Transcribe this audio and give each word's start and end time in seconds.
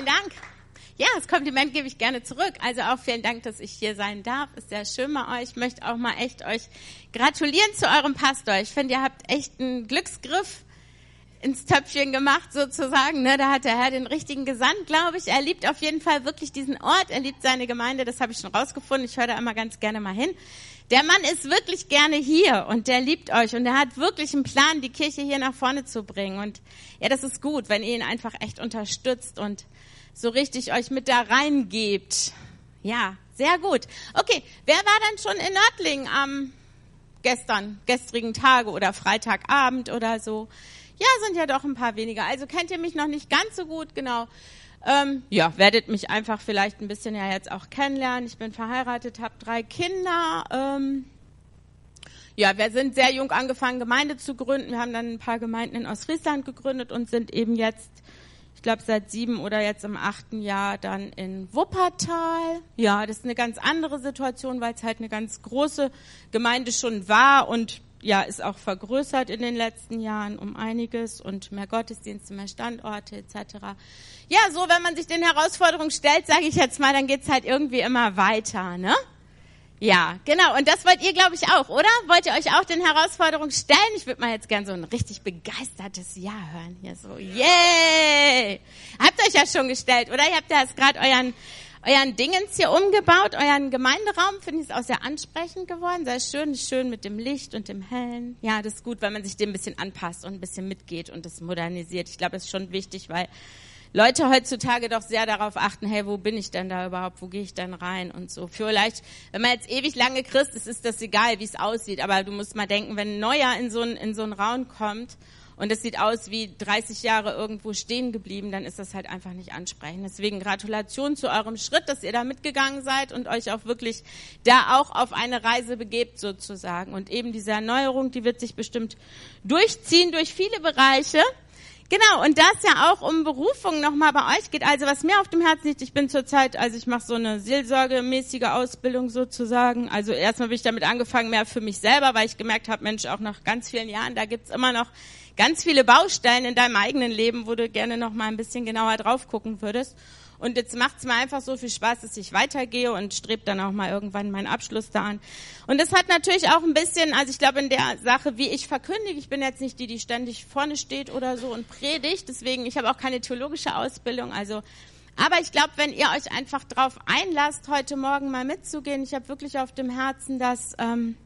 Vielen 0.00 0.14
Dank. 0.16 0.32
Ja, 0.96 1.08
das 1.14 1.28
Kompliment 1.28 1.74
gebe 1.74 1.86
ich 1.86 1.98
gerne 1.98 2.22
zurück. 2.22 2.54
Also 2.62 2.80
auch 2.80 2.98
vielen 2.98 3.20
Dank, 3.20 3.42
dass 3.42 3.60
ich 3.60 3.70
hier 3.70 3.94
sein 3.94 4.22
darf. 4.22 4.48
Ist 4.56 4.70
sehr 4.70 4.86
schön 4.86 5.12
bei 5.12 5.42
euch. 5.42 5.50
Ich 5.50 5.56
möchte 5.56 5.86
auch 5.86 5.98
mal 5.98 6.14
echt 6.18 6.42
euch 6.42 6.62
gratulieren 7.12 7.74
zu 7.76 7.86
eurem 7.86 8.14
Pastor. 8.14 8.54
Ich 8.60 8.70
finde, 8.70 8.94
ihr 8.94 9.02
habt 9.02 9.30
echt 9.30 9.60
einen 9.60 9.86
Glücksgriff 9.88 10.64
ins 11.42 11.66
Töpfchen 11.66 12.12
gemacht 12.12 12.50
sozusagen. 12.50 13.22
Ne? 13.22 13.36
Da 13.36 13.50
hat 13.50 13.66
der 13.66 13.78
Herr 13.78 13.90
den 13.90 14.06
richtigen 14.06 14.46
gesandt, 14.46 14.86
glaube 14.86 15.18
ich. 15.18 15.28
Er 15.28 15.42
liebt 15.42 15.68
auf 15.68 15.82
jeden 15.82 16.00
Fall 16.00 16.24
wirklich 16.24 16.50
diesen 16.50 16.80
Ort. 16.80 17.10
Er 17.10 17.20
liebt 17.20 17.42
seine 17.42 17.66
Gemeinde. 17.66 18.06
Das 18.06 18.22
habe 18.22 18.32
ich 18.32 18.38
schon 18.38 18.54
rausgefunden. 18.54 19.04
Ich 19.04 19.18
höre 19.18 19.26
da 19.26 19.36
immer 19.36 19.52
ganz 19.52 19.80
gerne 19.80 20.00
mal 20.00 20.14
hin. 20.14 20.30
Der 20.90 21.04
Mann 21.04 21.22
ist 21.32 21.44
wirklich 21.44 21.88
gerne 21.88 22.16
hier 22.16 22.66
und 22.68 22.88
der 22.88 23.00
liebt 23.00 23.32
euch 23.32 23.54
und 23.54 23.64
er 23.64 23.78
hat 23.78 23.96
wirklich 23.96 24.34
einen 24.34 24.42
Plan, 24.42 24.80
die 24.80 24.88
Kirche 24.88 25.22
hier 25.22 25.38
nach 25.38 25.54
vorne 25.54 25.84
zu 25.84 26.02
bringen. 26.02 26.40
Und 26.40 26.60
ja, 26.98 27.08
das 27.08 27.22
ist 27.22 27.40
gut, 27.40 27.68
wenn 27.68 27.84
ihr 27.84 27.94
ihn 27.94 28.02
einfach 28.02 28.34
echt 28.40 28.58
unterstützt 28.58 29.38
und 29.38 29.66
so 30.14 30.28
richtig 30.28 30.72
euch 30.72 30.90
mit 30.90 31.08
da 31.08 31.22
reingebt. 31.22 32.32
Ja, 32.82 33.16
sehr 33.34 33.58
gut. 33.58 33.82
Okay, 34.14 34.42
wer 34.66 34.76
war 34.76 34.98
dann 35.08 35.18
schon 35.18 35.46
in 35.46 35.54
Nördlingen 35.54 36.08
am 36.08 36.52
gestern, 37.22 37.80
gestrigen 37.86 38.34
Tage 38.34 38.70
oder 38.70 38.92
Freitagabend 38.92 39.90
oder 39.90 40.20
so? 40.20 40.48
Ja, 40.98 41.06
sind 41.26 41.36
ja 41.36 41.46
doch 41.46 41.64
ein 41.64 41.74
paar 41.74 41.96
weniger. 41.96 42.24
Also 42.26 42.46
kennt 42.46 42.70
ihr 42.70 42.78
mich 42.78 42.94
noch 42.94 43.06
nicht 43.06 43.30
ganz 43.30 43.56
so 43.56 43.66
gut, 43.66 43.94
genau. 43.94 44.28
Ähm, 44.86 45.22
ja, 45.28 45.56
werdet 45.58 45.88
mich 45.88 46.08
einfach 46.10 46.40
vielleicht 46.40 46.80
ein 46.80 46.88
bisschen 46.88 47.14
ja 47.14 47.30
jetzt 47.30 47.50
auch 47.50 47.68
kennenlernen. 47.70 48.26
Ich 48.26 48.38
bin 48.38 48.52
verheiratet, 48.52 49.20
habe 49.20 49.34
drei 49.38 49.62
Kinder. 49.62 50.44
Ähm, 50.50 51.04
ja, 52.36 52.56
wir 52.56 52.70
sind 52.70 52.94
sehr 52.94 53.12
jung 53.12 53.30
angefangen, 53.32 53.78
Gemeinde 53.78 54.16
zu 54.16 54.34
gründen. 54.34 54.70
Wir 54.70 54.78
haben 54.78 54.94
dann 54.94 55.12
ein 55.12 55.18
paar 55.18 55.38
Gemeinden 55.38 55.76
in 55.76 55.86
Ostfriesland 55.86 56.46
gegründet 56.46 56.92
und 56.92 57.10
sind 57.10 57.34
eben 57.34 57.56
jetzt, 57.56 57.90
ich 58.60 58.62
glaube, 58.62 58.82
seit 58.86 59.10
sieben 59.10 59.40
oder 59.40 59.62
jetzt 59.62 59.86
im 59.86 59.96
achten 59.96 60.42
Jahr 60.42 60.76
dann 60.76 61.14
in 61.14 61.48
Wuppertal. 61.50 62.60
Ja, 62.76 63.06
das 63.06 63.20
ist 63.20 63.24
eine 63.24 63.34
ganz 63.34 63.56
andere 63.56 64.00
Situation, 64.00 64.60
weil 64.60 64.74
es 64.74 64.82
halt 64.82 64.98
eine 64.98 65.08
ganz 65.08 65.40
große 65.40 65.90
Gemeinde 66.30 66.70
schon 66.70 67.08
war 67.08 67.48
und 67.48 67.80
ja, 68.02 68.20
ist 68.20 68.44
auch 68.44 68.58
vergrößert 68.58 69.30
in 69.30 69.40
den 69.40 69.56
letzten 69.56 70.00
Jahren 70.00 70.38
um 70.38 70.56
einiges 70.56 71.22
und 71.22 71.52
mehr 71.52 71.66
Gottesdienste, 71.66 72.34
mehr 72.34 72.48
Standorte 72.48 73.16
etc. 73.16 73.60
Ja, 74.28 74.40
so 74.52 74.60
wenn 74.68 74.82
man 74.82 74.94
sich 74.94 75.06
den 75.06 75.22
Herausforderungen 75.22 75.90
stellt, 75.90 76.26
sage 76.26 76.44
ich 76.44 76.54
jetzt 76.54 76.80
mal, 76.80 76.92
dann 76.92 77.06
geht's 77.06 77.30
halt 77.30 77.46
irgendwie 77.46 77.80
immer 77.80 78.18
weiter, 78.18 78.76
ne? 78.76 78.94
Ja, 79.80 80.18
genau. 80.26 80.56
Und 80.58 80.68
das 80.68 80.84
wollt 80.84 81.02
ihr, 81.02 81.14
glaube 81.14 81.34
ich, 81.34 81.48
auch, 81.48 81.68
oder? 81.70 81.88
Wollt 82.06 82.26
ihr 82.26 82.32
euch 82.32 82.54
auch 82.54 82.64
den 82.64 82.84
Herausforderungen 82.84 83.50
stellen? 83.50 83.78
Ich 83.96 84.06
würde 84.06 84.20
mal 84.20 84.30
jetzt 84.30 84.48
gern 84.48 84.66
so 84.66 84.72
ein 84.72 84.84
richtig 84.84 85.22
begeistertes 85.22 86.16
Ja 86.16 86.34
hören 86.52 86.76
hier 86.82 86.94
so. 86.94 87.16
Yay! 87.16 88.60
Habt 88.98 89.20
euch 89.26 89.32
ja 89.32 89.46
schon 89.46 89.68
gestellt, 89.68 90.08
oder? 90.08 90.22
Ihr 90.28 90.36
habt 90.36 90.50
ja 90.50 90.60
jetzt 90.60 90.76
gerade 90.76 90.98
euren 90.98 91.32
euren 91.86 92.14
Dingens 92.14 92.56
hier 92.56 92.70
umgebaut, 92.70 93.34
euren 93.34 93.70
Gemeinderaum. 93.70 94.42
Finde 94.42 94.60
ich 94.62 94.68
es 94.68 94.74
auch 94.74 94.82
sehr 94.82 95.02
ansprechend 95.02 95.66
geworden. 95.66 96.04
Sehr 96.04 96.20
schön, 96.20 96.54
schön 96.54 96.90
mit 96.90 97.06
dem 97.06 97.18
Licht 97.18 97.54
und 97.54 97.68
dem 97.68 97.80
Hellen. 97.80 98.36
Ja, 98.42 98.60
das 98.60 98.74
ist 98.74 98.84
gut, 98.84 99.00
wenn 99.00 99.14
man 99.14 99.24
sich 99.24 99.38
dem 99.38 99.48
ein 99.48 99.52
bisschen 99.54 99.78
anpasst 99.78 100.26
und 100.26 100.34
ein 100.34 100.40
bisschen 100.40 100.68
mitgeht 100.68 101.08
und 101.08 101.24
das 101.24 101.40
modernisiert. 101.40 102.10
Ich 102.10 102.18
glaube, 102.18 102.32
das 102.32 102.44
ist 102.44 102.50
schon 102.50 102.70
wichtig, 102.70 103.08
weil 103.08 103.28
Leute 103.92 104.30
heutzutage 104.30 104.88
doch 104.88 105.02
sehr 105.02 105.26
darauf 105.26 105.56
achten, 105.56 105.88
hey, 105.88 106.06
wo 106.06 106.16
bin 106.16 106.36
ich 106.36 106.52
denn 106.52 106.68
da 106.68 106.86
überhaupt, 106.86 107.20
wo 107.20 107.26
gehe 107.26 107.42
ich 107.42 107.54
denn 107.54 107.74
rein 107.74 108.12
und 108.12 108.30
so. 108.30 108.46
Vielleicht, 108.46 109.02
wenn 109.32 109.42
man 109.42 109.50
jetzt 109.50 109.68
ewig 109.68 109.96
lange 109.96 110.22
Christ 110.22 110.54
ist, 110.54 110.68
ist 110.68 110.84
das 110.84 111.02
egal, 111.02 111.40
wie 111.40 111.44
es 111.44 111.56
aussieht, 111.56 112.00
aber 112.00 112.22
du 112.22 112.30
musst 112.30 112.54
mal 112.54 112.68
denken, 112.68 112.96
wenn 112.96 113.16
ein 113.16 113.18
Neuer 113.20 113.52
in 113.58 113.68
so 113.68 113.80
einen, 113.80 113.96
in 113.96 114.14
so 114.14 114.22
einen 114.22 114.32
Raum 114.32 114.68
kommt 114.68 115.16
und 115.56 115.72
es 115.72 115.82
sieht 115.82 115.98
aus 115.98 116.30
wie 116.30 116.54
30 116.56 117.02
Jahre 117.02 117.32
irgendwo 117.32 117.72
stehen 117.72 118.12
geblieben, 118.12 118.52
dann 118.52 118.64
ist 118.64 118.78
das 118.78 118.94
halt 118.94 119.10
einfach 119.10 119.32
nicht 119.32 119.52
ansprechend. 119.54 120.04
Deswegen 120.04 120.38
Gratulation 120.38 121.16
zu 121.16 121.28
eurem 121.28 121.56
Schritt, 121.56 121.88
dass 121.88 122.04
ihr 122.04 122.12
da 122.12 122.22
mitgegangen 122.22 122.84
seid 122.84 123.12
und 123.12 123.26
euch 123.26 123.50
auch 123.50 123.64
wirklich 123.64 124.04
da 124.44 124.78
auch 124.78 124.92
auf 124.92 125.12
eine 125.12 125.42
Reise 125.42 125.76
begebt 125.76 126.20
sozusagen. 126.20 126.94
Und 126.94 127.10
eben 127.10 127.32
diese 127.32 127.50
Erneuerung, 127.50 128.12
die 128.12 128.22
wird 128.22 128.38
sich 128.38 128.54
bestimmt 128.54 128.96
durchziehen 129.42 130.12
durch 130.12 130.32
viele 130.32 130.60
Bereiche. 130.60 131.18
Genau, 131.90 132.24
und 132.24 132.38
das 132.38 132.54
ja 132.62 132.92
auch 132.92 133.02
um 133.02 133.24
Berufung 133.24 133.80
nochmal 133.80 134.12
bei 134.12 134.38
euch 134.38 134.52
geht. 134.52 134.64
Also 134.64 134.86
was 134.86 135.02
mir 135.02 135.20
auf 135.20 135.26
dem 135.26 135.40
Herzen 135.40 135.66
liegt, 135.66 135.82
ich 135.82 135.92
bin 135.92 136.08
zurzeit, 136.08 136.56
also 136.56 136.76
ich 136.76 136.86
mache 136.86 137.04
so 137.04 137.14
eine 137.14 137.40
seelsorgemäßige 137.40 138.44
Ausbildung 138.44 139.10
sozusagen. 139.10 139.88
Also 139.88 140.12
erstmal 140.12 140.48
bin 140.48 140.54
ich 140.54 140.62
damit 140.62 140.84
angefangen, 140.84 141.30
mehr 141.30 141.46
für 141.46 141.60
mich 141.60 141.78
selber, 141.78 142.14
weil 142.14 142.26
ich 142.26 142.36
gemerkt 142.36 142.68
habe, 142.68 142.84
Mensch, 142.84 143.06
auch 143.06 143.18
nach 143.18 143.42
ganz 143.42 143.68
vielen 143.68 143.88
Jahren, 143.88 144.14
da 144.14 144.24
gibt's 144.24 144.50
immer 144.50 144.72
noch 144.72 144.86
ganz 145.36 145.64
viele 145.64 145.82
Baustellen 145.82 146.44
in 146.44 146.54
deinem 146.54 146.76
eigenen 146.76 147.10
Leben, 147.10 147.48
wo 147.48 147.56
du 147.56 147.68
gerne 147.68 147.96
noch 147.96 148.12
mal 148.12 148.28
ein 148.28 148.36
bisschen 148.36 148.64
genauer 148.64 148.96
drauf 148.96 149.26
gucken 149.26 149.60
würdest. 149.60 149.96
Und 150.40 150.56
jetzt 150.56 150.74
macht 150.74 150.96
es 150.98 151.04
mir 151.04 151.14
einfach 151.14 151.40
so 151.40 151.56
viel 151.56 151.70
Spaß, 151.70 152.00
dass 152.00 152.16
ich 152.16 152.32
weitergehe 152.32 152.92
und 152.92 153.14
strebe 153.14 153.42
dann 153.44 153.60
auch 153.60 153.72
mal 153.72 153.90
irgendwann 153.90 154.30
meinen 154.30 154.46
Abschluss 154.46 154.90
da 154.90 155.04
an. 155.04 155.20
Und 155.66 155.78
das 155.78 155.92
hat 155.92 156.08
natürlich 156.08 156.48
auch 156.48 156.62
ein 156.62 156.74
bisschen, 156.74 157.12
also 157.12 157.30
ich 157.30 157.38
glaube 157.38 157.60
in 157.60 157.68
der 157.68 157.98
Sache, 158.02 158.36
wie 158.38 158.48
ich 158.48 158.66
verkündige, 158.66 159.18
ich 159.18 159.28
bin 159.28 159.42
jetzt 159.42 159.60
nicht 159.60 159.78
die, 159.78 159.86
die 159.86 160.00
ständig 160.00 160.46
vorne 160.46 160.76
steht 160.76 161.12
oder 161.12 161.36
so 161.36 161.52
und 161.52 161.68
predigt, 161.68 162.28
deswegen, 162.28 162.66
ich 162.66 162.76
habe 162.76 162.90
auch 162.90 162.96
keine 162.96 163.20
theologische 163.20 163.76
Ausbildung, 163.76 164.32
also 164.32 164.62
aber 165.16 165.38
ich 165.40 165.52
glaube, 165.52 165.70
wenn 165.76 165.92
ihr 165.92 166.06
euch 166.16 166.32
einfach 166.32 166.64
drauf 166.64 166.98
einlasst, 167.04 167.68
heute 167.68 167.96
Morgen 167.96 168.30
mal 168.30 168.46
mitzugehen, 168.46 169.02
ich 169.02 169.12
habe 169.12 169.28
wirklich 169.28 169.58
auf 169.58 169.72
dem 169.72 169.90
Herzen, 169.90 170.38
dass 170.38 170.72
ähm, 170.78 171.16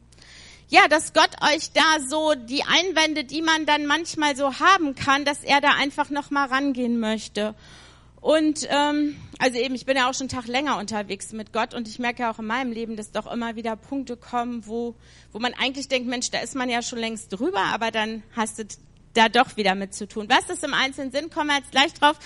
ja, 0.67 0.87
dass 0.87 1.13
Gott 1.13 1.29
euch 1.41 1.71
da 1.73 1.99
so 2.05 2.33
die 2.33 2.63
Einwände, 2.63 3.23
die 3.23 3.41
man 3.41 3.65
dann 3.65 3.85
manchmal 3.85 4.35
so 4.35 4.59
haben 4.59 4.95
kann, 4.95 5.23
dass 5.23 5.43
er 5.43 5.61
da 5.61 5.75
einfach 5.79 6.09
noch 6.09 6.31
mal 6.31 6.47
rangehen 6.47 6.99
möchte. 6.99 7.53
Und 8.25 8.67
ähm, 8.71 9.15
also 9.37 9.59
eben, 9.59 9.75
ich 9.75 9.85
bin 9.85 9.97
ja 9.97 10.09
auch 10.09 10.15
schon 10.15 10.23
einen 10.23 10.29
Tag 10.29 10.47
länger 10.47 10.79
unterwegs 10.79 11.31
mit 11.31 11.53
Gott 11.53 11.75
und 11.75 11.87
ich 11.87 11.99
merke 11.99 12.23
ja 12.23 12.31
auch 12.31 12.39
in 12.39 12.47
meinem 12.47 12.71
Leben, 12.71 12.95
dass 12.95 13.11
doch 13.11 13.31
immer 13.31 13.55
wieder 13.55 13.75
Punkte 13.75 14.17
kommen, 14.17 14.65
wo, 14.65 14.95
wo 15.31 15.37
man 15.37 15.53
eigentlich 15.53 15.89
denkt, 15.89 16.09
Mensch, 16.09 16.31
da 16.31 16.39
ist 16.39 16.55
man 16.55 16.67
ja 16.67 16.81
schon 16.81 16.97
längst 16.97 17.31
drüber, 17.31 17.59
aber 17.59 17.91
dann 17.91 18.23
hast 18.35 18.57
du 18.57 18.63
da 19.13 19.29
doch 19.29 19.57
wieder 19.57 19.75
mit 19.75 19.93
zu 19.93 20.07
tun. 20.07 20.25
Was 20.27 20.47
das 20.47 20.63
im 20.63 20.73
Einzelnen 20.73 21.11
sind, 21.11 21.31
kommen 21.31 21.51
wir 21.51 21.57
jetzt 21.57 21.69
gleich 21.69 21.93
drauf. 21.93 22.17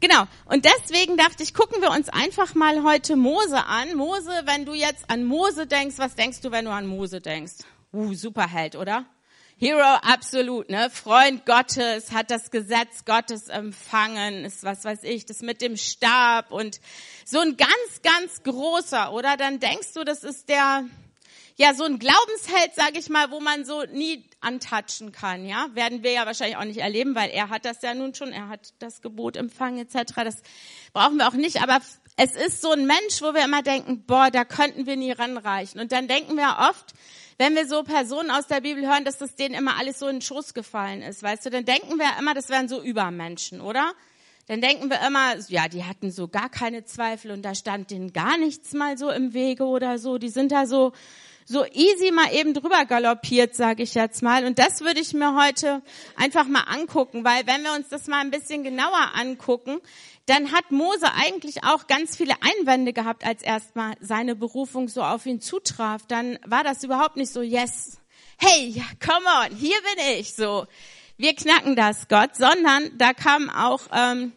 Genau. 0.00 0.24
Und 0.46 0.64
deswegen 0.64 1.16
dachte 1.16 1.44
ich, 1.44 1.54
gucken 1.54 1.80
wir 1.80 1.92
uns 1.92 2.08
einfach 2.08 2.56
mal 2.56 2.82
heute 2.82 3.14
Mose 3.14 3.66
an. 3.66 3.94
Mose, 3.94 4.32
wenn 4.46 4.64
du 4.64 4.74
jetzt 4.74 5.08
an 5.08 5.22
Mose 5.22 5.68
denkst, 5.68 5.94
was 5.98 6.16
denkst 6.16 6.40
du, 6.40 6.50
wenn 6.50 6.64
du 6.64 6.72
an 6.72 6.88
Mose 6.88 7.20
denkst? 7.20 7.58
Uh, 7.92 8.14
Superheld, 8.14 8.74
oder? 8.74 9.06
Hero 9.58 9.80
absolut, 9.80 10.68
ne? 10.68 10.90
Freund 10.90 11.46
Gottes, 11.46 12.12
hat 12.12 12.30
das 12.30 12.50
Gesetz 12.50 13.06
Gottes 13.06 13.48
empfangen, 13.48 14.44
ist 14.44 14.64
was 14.64 14.84
weiß 14.84 15.02
ich, 15.04 15.24
das 15.24 15.40
mit 15.40 15.62
dem 15.62 15.78
Stab 15.78 16.52
und 16.52 16.78
so 17.24 17.40
ein 17.40 17.56
ganz, 17.56 18.02
ganz 18.02 18.42
großer, 18.42 19.14
oder? 19.14 19.38
Dann 19.38 19.58
denkst 19.58 19.94
du, 19.94 20.04
das 20.04 20.24
ist 20.24 20.50
der, 20.50 20.84
ja, 21.56 21.72
so 21.72 21.84
ein 21.84 21.98
Glaubensheld, 21.98 22.72
sag 22.74 22.98
ich 22.98 23.08
mal, 23.08 23.30
wo 23.30 23.40
man 23.40 23.64
so 23.64 23.82
nie 23.84 24.28
antatschen 24.40 25.10
kann, 25.10 25.46
ja? 25.46 25.68
Werden 25.72 26.02
wir 26.02 26.12
ja 26.12 26.26
wahrscheinlich 26.26 26.58
auch 26.58 26.64
nicht 26.64 26.80
erleben, 26.80 27.14
weil 27.14 27.30
er 27.30 27.48
hat 27.48 27.64
das 27.64 27.80
ja 27.80 27.94
nun 27.94 28.14
schon, 28.14 28.32
er 28.32 28.50
hat 28.50 28.74
das 28.80 29.00
Gebot 29.00 29.38
empfangen 29.38 29.78
etc. 29.78 30.12
Das 30.16 30.42
brauchen 30.92 31.16
wir 31.16 31.28
auch 31.28 31.32
nicht, 31.32 31.62
aber 31.62 31.80
es 32.18 32.34
ist 32.34 32.60
so 32.60 32.72
ein 32.72 32.86
Mensch, 32.86 33.22
wo 33.22 33.32
wir 33.32 33.46
immer 33.46 33.62
denken, 33.62 34.04
boah, 34.04 34.30
da 34.30 34.44
könnten 34.44 34.84
wir 34.84 34.96
nie 34.96 35.12
ranreichen. 35.12 35.80
Und 35.80 35.92
dann 35.92 36.08
denken 36.08 36.36
wir 36.36 36.68
oft, 36.68 36.92
wenn 37.38 37.54
wir 37.54 37.66
so 37.66 37.82
Personen 37.82 38.30
aus 38.30 38.46
der 38.46 38.60
Bibel 38.60 38.86
hören, 38.86 39.04
dass 39.04 39.18
das 39.18 39.34
denen 39.34 39.54
immer 39.54 39.78
alles 39.78 39.98
so 39.98 40.08
in 40.08 40.16
den 40.16 40.22
Schoß 40.22 40.54
gefallen 40.54 41.02
ist, 41.02 41.22
weißt 41.22 41.46
du, 41.46 41.50
dann 41.50 41.64
denken 41.64 41.98
wir 41.98 42.06
immer, 42.18 42.34
das 42.34 42.48
wären 42.48 42.68
so 42.68 42.82
Übermenschen, 42.82 43.60
oder? 43.60 43.92
Dann 44.48 44.60
denken 44.60 44.88
wir 44.90 45.04
immer, 45.04 45.34
ja, 45.48 45.68
die 45.68 45.84
hatten 45.84 46.12
so 46.12 46.28
gar 46.28 46.48
keine 46.48 46.84
Zweifel 46.84 47.32
und 47.32 47.42
da 47.42 47.54
stand 47.54 47.90
denen 47.90 48.12
gar 48.12 48.38
nichts 48.38 48.72
mal 48.74 48.96
so 48.96 49.10
im 49.10 49.34
Wege 49.34 49.64
oder 49.64 49.98
so. 49.98 50.18
Die 50.18 50.28
sind 50.28 50.52
da 50.52 50.66
so, 50.66 50.92
so 51.46 51.64
easy 51.66 52.12
mal 52.12 52.32
eben 52.32 52.54
drüber 52.54 52.84
galoppiert, 52.84 53.56
sage 53.56 53.82
ich 53.82 53.94
jetzt 53.94 54.22
mal. 54.22 54.44
Und 54.46 54.60
das 54.60 54.82
würde 54.82 55.00
ich 55.00 55.12
mir 55.14 55.34
heute 55.34 55.82
einfach 56.14 56.46
mal 56.46 56.62
angucken, 56.62 57.24
weil 57.24 57.44
wenn 57.48 57.64
wir 57.64 57.72
uns 57.72 57.88
das 57.88 58.06
mal 58.06 58.20
ein 58.20 58.30
bisschen 58.30 58.62
genauer 58.62 59.14
angucken, 59.14 59.80
dann 60.26 60.52
hat 60.52 60.72
Mose 60.72 61.06
eigentlich 61.14 61.62
auch 61.64 61.86
ganz 61.86 62.16
viele 62.16 62.34
Einwände 62.40 62.92
gehabt, 62.92 63.24
als 63.24 63.42
erstmal 63.42 63.94
seine 64.00 64.34
Berufung 64.34 64.88
so 64.88 65.02
auf 65.02 65.24
ihn 65.24 65.40
zutraf. 65.40 66.02
Dann 66.08 66.38
war 66.44 66.64
das 66.64 66.82
überhaupt 66.82 67.16
nicht 67.16 67.32
so, 67.32 67.42
yes, 67.42 67.98
hey, 68.36 68.82
come 69.04 69.26
on, 69.26 69.56
hier 69.56 69.76
bin 69.94 70.18
ich, 70.18 70.34
so. 70.34 70.66
Wir 71.16 71.34
knacken 71.34 71.76
das, 71.76 72.08
Gott, 72.08 72.36
sondern 72.36 72.98
da 72.98 73.14
kamen 73.14 73.48
auch 73.48 73.82
ähm, 73.90 74.32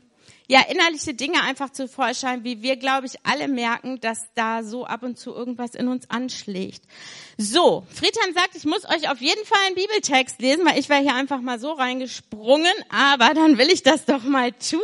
ja 0.47 0.61
innerliche 0.69 1.13
Dinge 1.13 1.41
einfach 1.43 1.71
zu 1.71 1.87
Vorschein, 1.87 2.43
wie 2.43 2.61
wir, 2.61 2.77
glaube 2.77 3.05
ich, 3.05 3.15
alle 3.23 3.47
merken, 3.47 3.99
dass 3.99 4.27
da 4.33 4.63
so 4.63 4.85
ab 4.85 5.03
und 5.03 5.17
zu 5.17 5.33
irgendwas 5.33 5.75
in 5.75 5.87
uns 5.87 6.09
anschlägt. 6.09 6.83
So, 7.37 7.85
Friedhelm 7.93 8.33
sagt, 8.33 8.55
ich 8.55 8.65
muss 8.65 8.85
euch 8.85 9.09
auf 9.09 9.19
jeden 9.19 9.43
Fall 9.45 9.59
einen 9.65 9.75
Bibeltext 9.75 10.39
lesen, 10.39 10.65
weil 10.65 10.79
ich 10.79 10.87
wäre 10.87 11.01
hier 11.01 11.15
einfach 11.15 11.41
mal 11.41 11.59
so 11.59 11.71
reingesprungen, 11.73 12.73
aber 12.89 13.33
dann 13.33 13.57
will 13.57 13.69
ich 13.69 13.83
das 13.83 14.05
doch 14.05 14.23
mal 14.23 14.51
tun. 14.53 14.79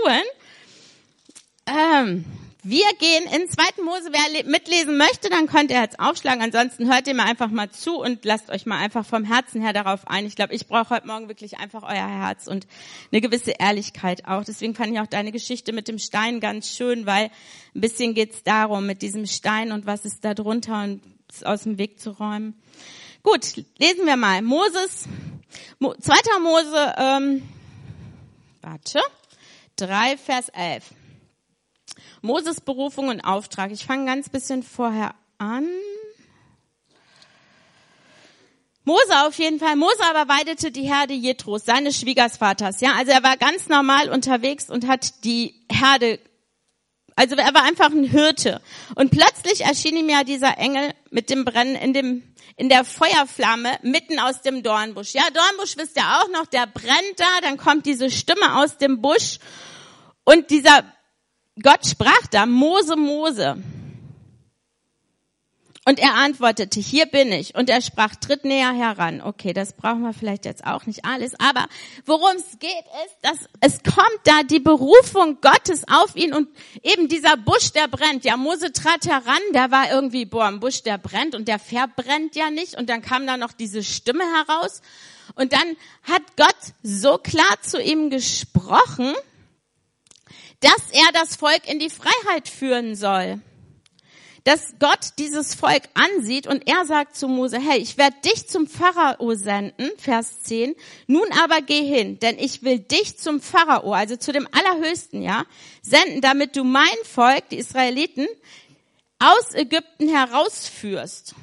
Ähm, 1.68 2.26
Wir 2.68 2.86
gehen 2.98 3.26
in 3.26 3.48
2. 3.48 3.84
Mose. 3.84 4.10
Wer 4.12 4.44
mitlesen 4.46 4.98
möchte, 4.98 5.30
dann 5.30 5.46
könnt 5.46 5.70
ihr 5.70 5.80
jetzt 5.80 6.00
aufschlagen. 6.00 6.42
Ansonsten 6.42 6.92
hört 6.92 7.08
ihr 7.08 7.14
mir 7.14 7.24
einfach 7.24 7.50
mal 7.52 7.70
zu 7.70 8.00
und 8.00 8.26
lasst 8.26 8.50
euch 8.50 8.66
mal 8.66 8.80
einfach 8.80 9.06
vom 9.06 9.24
Herzen 9.24 9.62
her 9.62 9.72
darauf 9.72 10.08
ein. 10.08 10.26
Ich 10.26 10.36
glaube, 10.36 10.56
ich 10.56 10.66
brauche 10.66 10.90
heute 10.90 11.06
Morgen 11.06 11.28
wirklich 11.28 11.60
einfach 11.60 11.84
euer 11.84 12.08
Herz 12.08 12.48
und 12.48 12.66
eine 13.12 13.22
gewisse 13.22 13.52
Ehrlichkeit 13.52 14.28
auch. 14.28 14.44
Deswegen 14.44 14.74
fand 14.74 14.94
ich 14.94 15.00
auch 15.00 15.06
deine 15.06 15.32
Geschichte 15.32 15.74
mit 15.74 15.88
dem 15.88 16.00
Stein 16.00 16.40
ganz 16.40 16.68
schön, 16.70 17.06
weil 17.06 17.30
ein 17.76 17.82
bisschen 17.82 18.16
geht's 18.16 18.42
darum, 18.42 18.88
mit 18.88 19.04
diesem 19.04 19.28
Stein 19.28 19.72
und 19.72 19.86
was 19.86 20.04
ist 20.04 20.26
da 20.26 20.34
drunter 20.34 20.84
und 20.86 21.04
es 21.30 21.44
aus 21.44 21.64
dem 21.64 21.78
Weg 21.78 22.00
zu 22.00 22.12
räumen. 22.12 22.60
Gut, 23.22 23.58
lesen 23.78 24.08
wir 24.08 24.18
mal. 24.18 24.42
Moses, 24.42 25.08
2. 25.80 26.40
Mose, 26.42 26.96
ähm, 26.98 27.44
warte, 28.64 29.02
3, 29.76 30.18
Vers 30.18 30.50
11. 30.50 30.84
Moses 32.26 32.60
Berufung 32.60 33.10
und 33.10 33.22
Auftrag. 33.22 33.72
Ich 33.72 33.86
fange 33.86 34.06
ganz 34.06 34.30
bisschen 34.30 34.64
vorher 34.64 35.14
an. 35.38 35.68
Mose 38.84 39.26
auf 39.26 39.38
jeden 39.38 39.60
Fall. 39.60 39.76
Mose 39.76 40.02
aber 40.04 40.28
weidete 40.32 40.72
die 40.72 40.84
Herde 40.84 41.14
Jethros, 41.14 41.66
seines 41.66 42.00
Schwiegersvaters. 42.00 42.82
Ja, 42.82 42.94
also 42.98 43.12
er 43.12 43.24
war 43.24 43.38
ganz 43.38 43.68
normal 43.68 44.10
unterwegs 44.10 44.70
und 44.70 44.88
hat 44.88 45.24
die 45.24 45.66
Herde, 45.72 46.20
also 47.16 47.36
er 47.36 47.54
war 47.54 47.64
einfach 47.64 47.92
ein 47.92 48.04
Hirte. 48.04 48.62
Und 48.96 49.12
plötzlich 49.12 49.62
erschien 49.62 49.98
ihm 49.98 50.10
ja 50.10 50.24
dieser 50.24 50.58
Engel 50.58 50.94
mit 51.10 51.30
dem 51.30 51.46
Brennen 51.46 51.76
in 51.76 51.94
dem, 51.94 52.24
in 52.58 52.70
der 52.70 52.86
Feuerflamme 52.86 53.80
mitten 53.82 54.20
aus 54.20 54.42
dem 54.42 54.62
Dornbusch. 54.62 55.14
Ja, 55.14 55.24
Dornbusch 55.34 55.78
wisst 55.78 55.98
ihr 55.98 56.04
auch 56.04 56.30
noch, 56.30 56.46
der 56.46 56.68
brennt 56.68 57.18
da, 57.20 57.42
dann 57.42 57.58
kommt 57.58 57.86
diese 57.86 58.12
Stimme 58.12 58.58
aus 58.58 58.78
dem 58.78 59.02
Busch 59.02 59.40
und 60.26 60.50
dieser 60.50 60.84
Gott 61.62 61.86
sprach 61.86 62.28
da, 62.32 62.46
Mose, 62.46 62.96
Mose. 62.96 63.58
Und 65.88 66.00
er 66.00 66.16
antwortete, 66.16 66.80
hier 66.80 67.06
bin 67.06 67.32
ich. 67.32 67.54
Und 67.54 67.70
er 67.70 67.80
sprach, 67.80 68.16
tritt 68.16 68.44
näher 68.44 68.74
heran. 68.74 69.22
Okay, 69.22 69.54
das 69.54 69.74
brauchen 69.74 70.02
wir 70.02 70.14
vielleicht 70.14 70.46
jetzt 70.46 70.66
auch 70.66 70.88
nicht 70.88 71.06
alles. 71.06 71.40
Aber 71.40 71.68
worum 72.08 72.36
es 72.38 72.58
geht, 72.58 72.72
ist, 73.06 73.16
dass 73.22 73.38
es 73.62 73.84
kommt 73.84 74.20
da 74.24 74.42
die 74.42 74.60
Berufung 74.60 75.38
Gottes 75.42 75.84
auf 75.88 76.16
ihn 76.16 76.34
und 76.34 76.50
eben 76.82 77.08
dieser 77.08 77.38
Busch, 77.38 77.72
der 77.72 77.88
brennt. 77.88 78.26
Ja, 78.26 78.36
Mose 78.36 78.74
trat 78.74 79.06
heran, 79.06 79.42
der 79.54 79.70
war 79.70 79.92
irgendwie, 79.92 80.26
boah, 80.26 80.48
ein 80.48 80.60
Busch, 80.60 80.82
der 80.82 80.98
brennt 80.98 81.36
und 81.36 81.48
der 81.48 81.60
verbrennt 81.60 82.36
ja 82.36 82.50
nicht. 82.50 82.76
Und 82.76 82.90
dann 82.90 83.04
kam 83.04 83.28
da 83.28 83.38
noch 83.38 83.54
diese 83.54 83.84
Stimme 83.84 84.24
heraus. 84.24 84.82
Und 85.36 85.54
dann 85.54 85.78
hat 86.02 86.24
Gott 86.36 86.74
so 86.82 87.20
klar 87.20 87.62
zu 87.62 87.80
ihm 87.80 88.10
gesprochen, 88.10 89.14
dass 90.66 90.90
er 90.90 91.12
das 91.14 91.36
Volk 91.36 91.70
in 91.70 91.78
die 91.78 91.92
Freiheit 91.92 92.50
führen 92.50 92.96
soll. 92.96 93.40
Dass 94.46 94.74
Gott 94.80 95.14
dieses 95.20 95.54
Volk 95.54 95.84
ansieht 95.94 96.48
und 96.48 96.68
er 96.68 96.86
sagt 96.86 97.16
zu 97.16 97.28
Mose, 97.28 97.60
hey, 97.60 97.78
ich 97.78 97.98
werde 97.98 98.16
dich 98.26 98.48
zum 98.48 98.68
Pharao 98.68 99.36
senden, 99.36 99.92
Vers 99.98 100.42
10, 100.42 100.76
nun 101.06 101.28
aber 101.44 101.62
geh 101.62 101.84
hin, 101.84 102.20
denn 102.20 102.40
ich 102.40 102.64
will 102.64 102.80
dich 102.80 103.18
zum 103.18 103.42
Pharao, 103.42 103.94
also 103.94 104.18
zu 104.18 104.32
dem 104.32 104.48
Allerhöchsten, 104.52 105.22
ja, 105.22 105.46
senden, 105.84 106.22
damit 106.22 106.56
du 106.56 106.64
mein 106.64 106.98
Volk, 107.04 107.50
die 107.50 107.58
Israeliten, 107.58 108.28
aus 109.20 109.54
Ägypten 109.54 110.10
herausführst. 110.10 111.36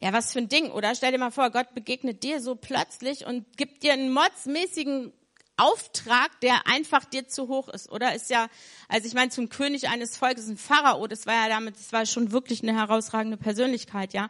Ja, 0.00 0.12
was 0.12 0.32
für 0.32 0.38
ein 0.38 0.48
Ding, 0.48 0.70
oder? 0.70 0.94
Stell 0.94 1.12
dir 1.12 1.18
mal 1.18 1.30
vor, 1.30 1.50
Gott 1.50 1.74
begegnet 1.74 2.22
dir 2.22 2.40
so 2.40 2.54
plötzlich 2.54 3.26
und 3.26 3.56
gibt 3.56 3.82
dir 3.82 3.92
einen 3.92 4.12
modsmäßigen 4.12 5.12
Auftrag, 5.56 6.38
der 6.40 6.66
einfach 6.66 7.04
dir 7.04 7.28
zu 7.28 7.48
hoch 7.48 7.68
ist, 7.68 7.90
oder? 7.90 8.14
Ist 8.14 8.30
ja, 8.30 8.48
also 8.88 9.06
ich 9.06 9.14
meine, 9.14 9.30
zum 9.30 9.48
König 9.48 9.88
eines 9.88 10.16
Volkes, 10.16 10.48
ein 10.48 10.58
Pharao, 10.58 11.06
das 11.06 11.26
war 11.26 11.34
ja 11.34 11.48
damit, 11.48 11.76
das 11.76 11.92
war 11.92 12.04
schon 12.04 12.30
wirklich 12.30 12.62
eine 12.62 12.74
herausragende 12.74 13.36
Persönlichkeit, 13.36 14.12
ja. 14.12 14.28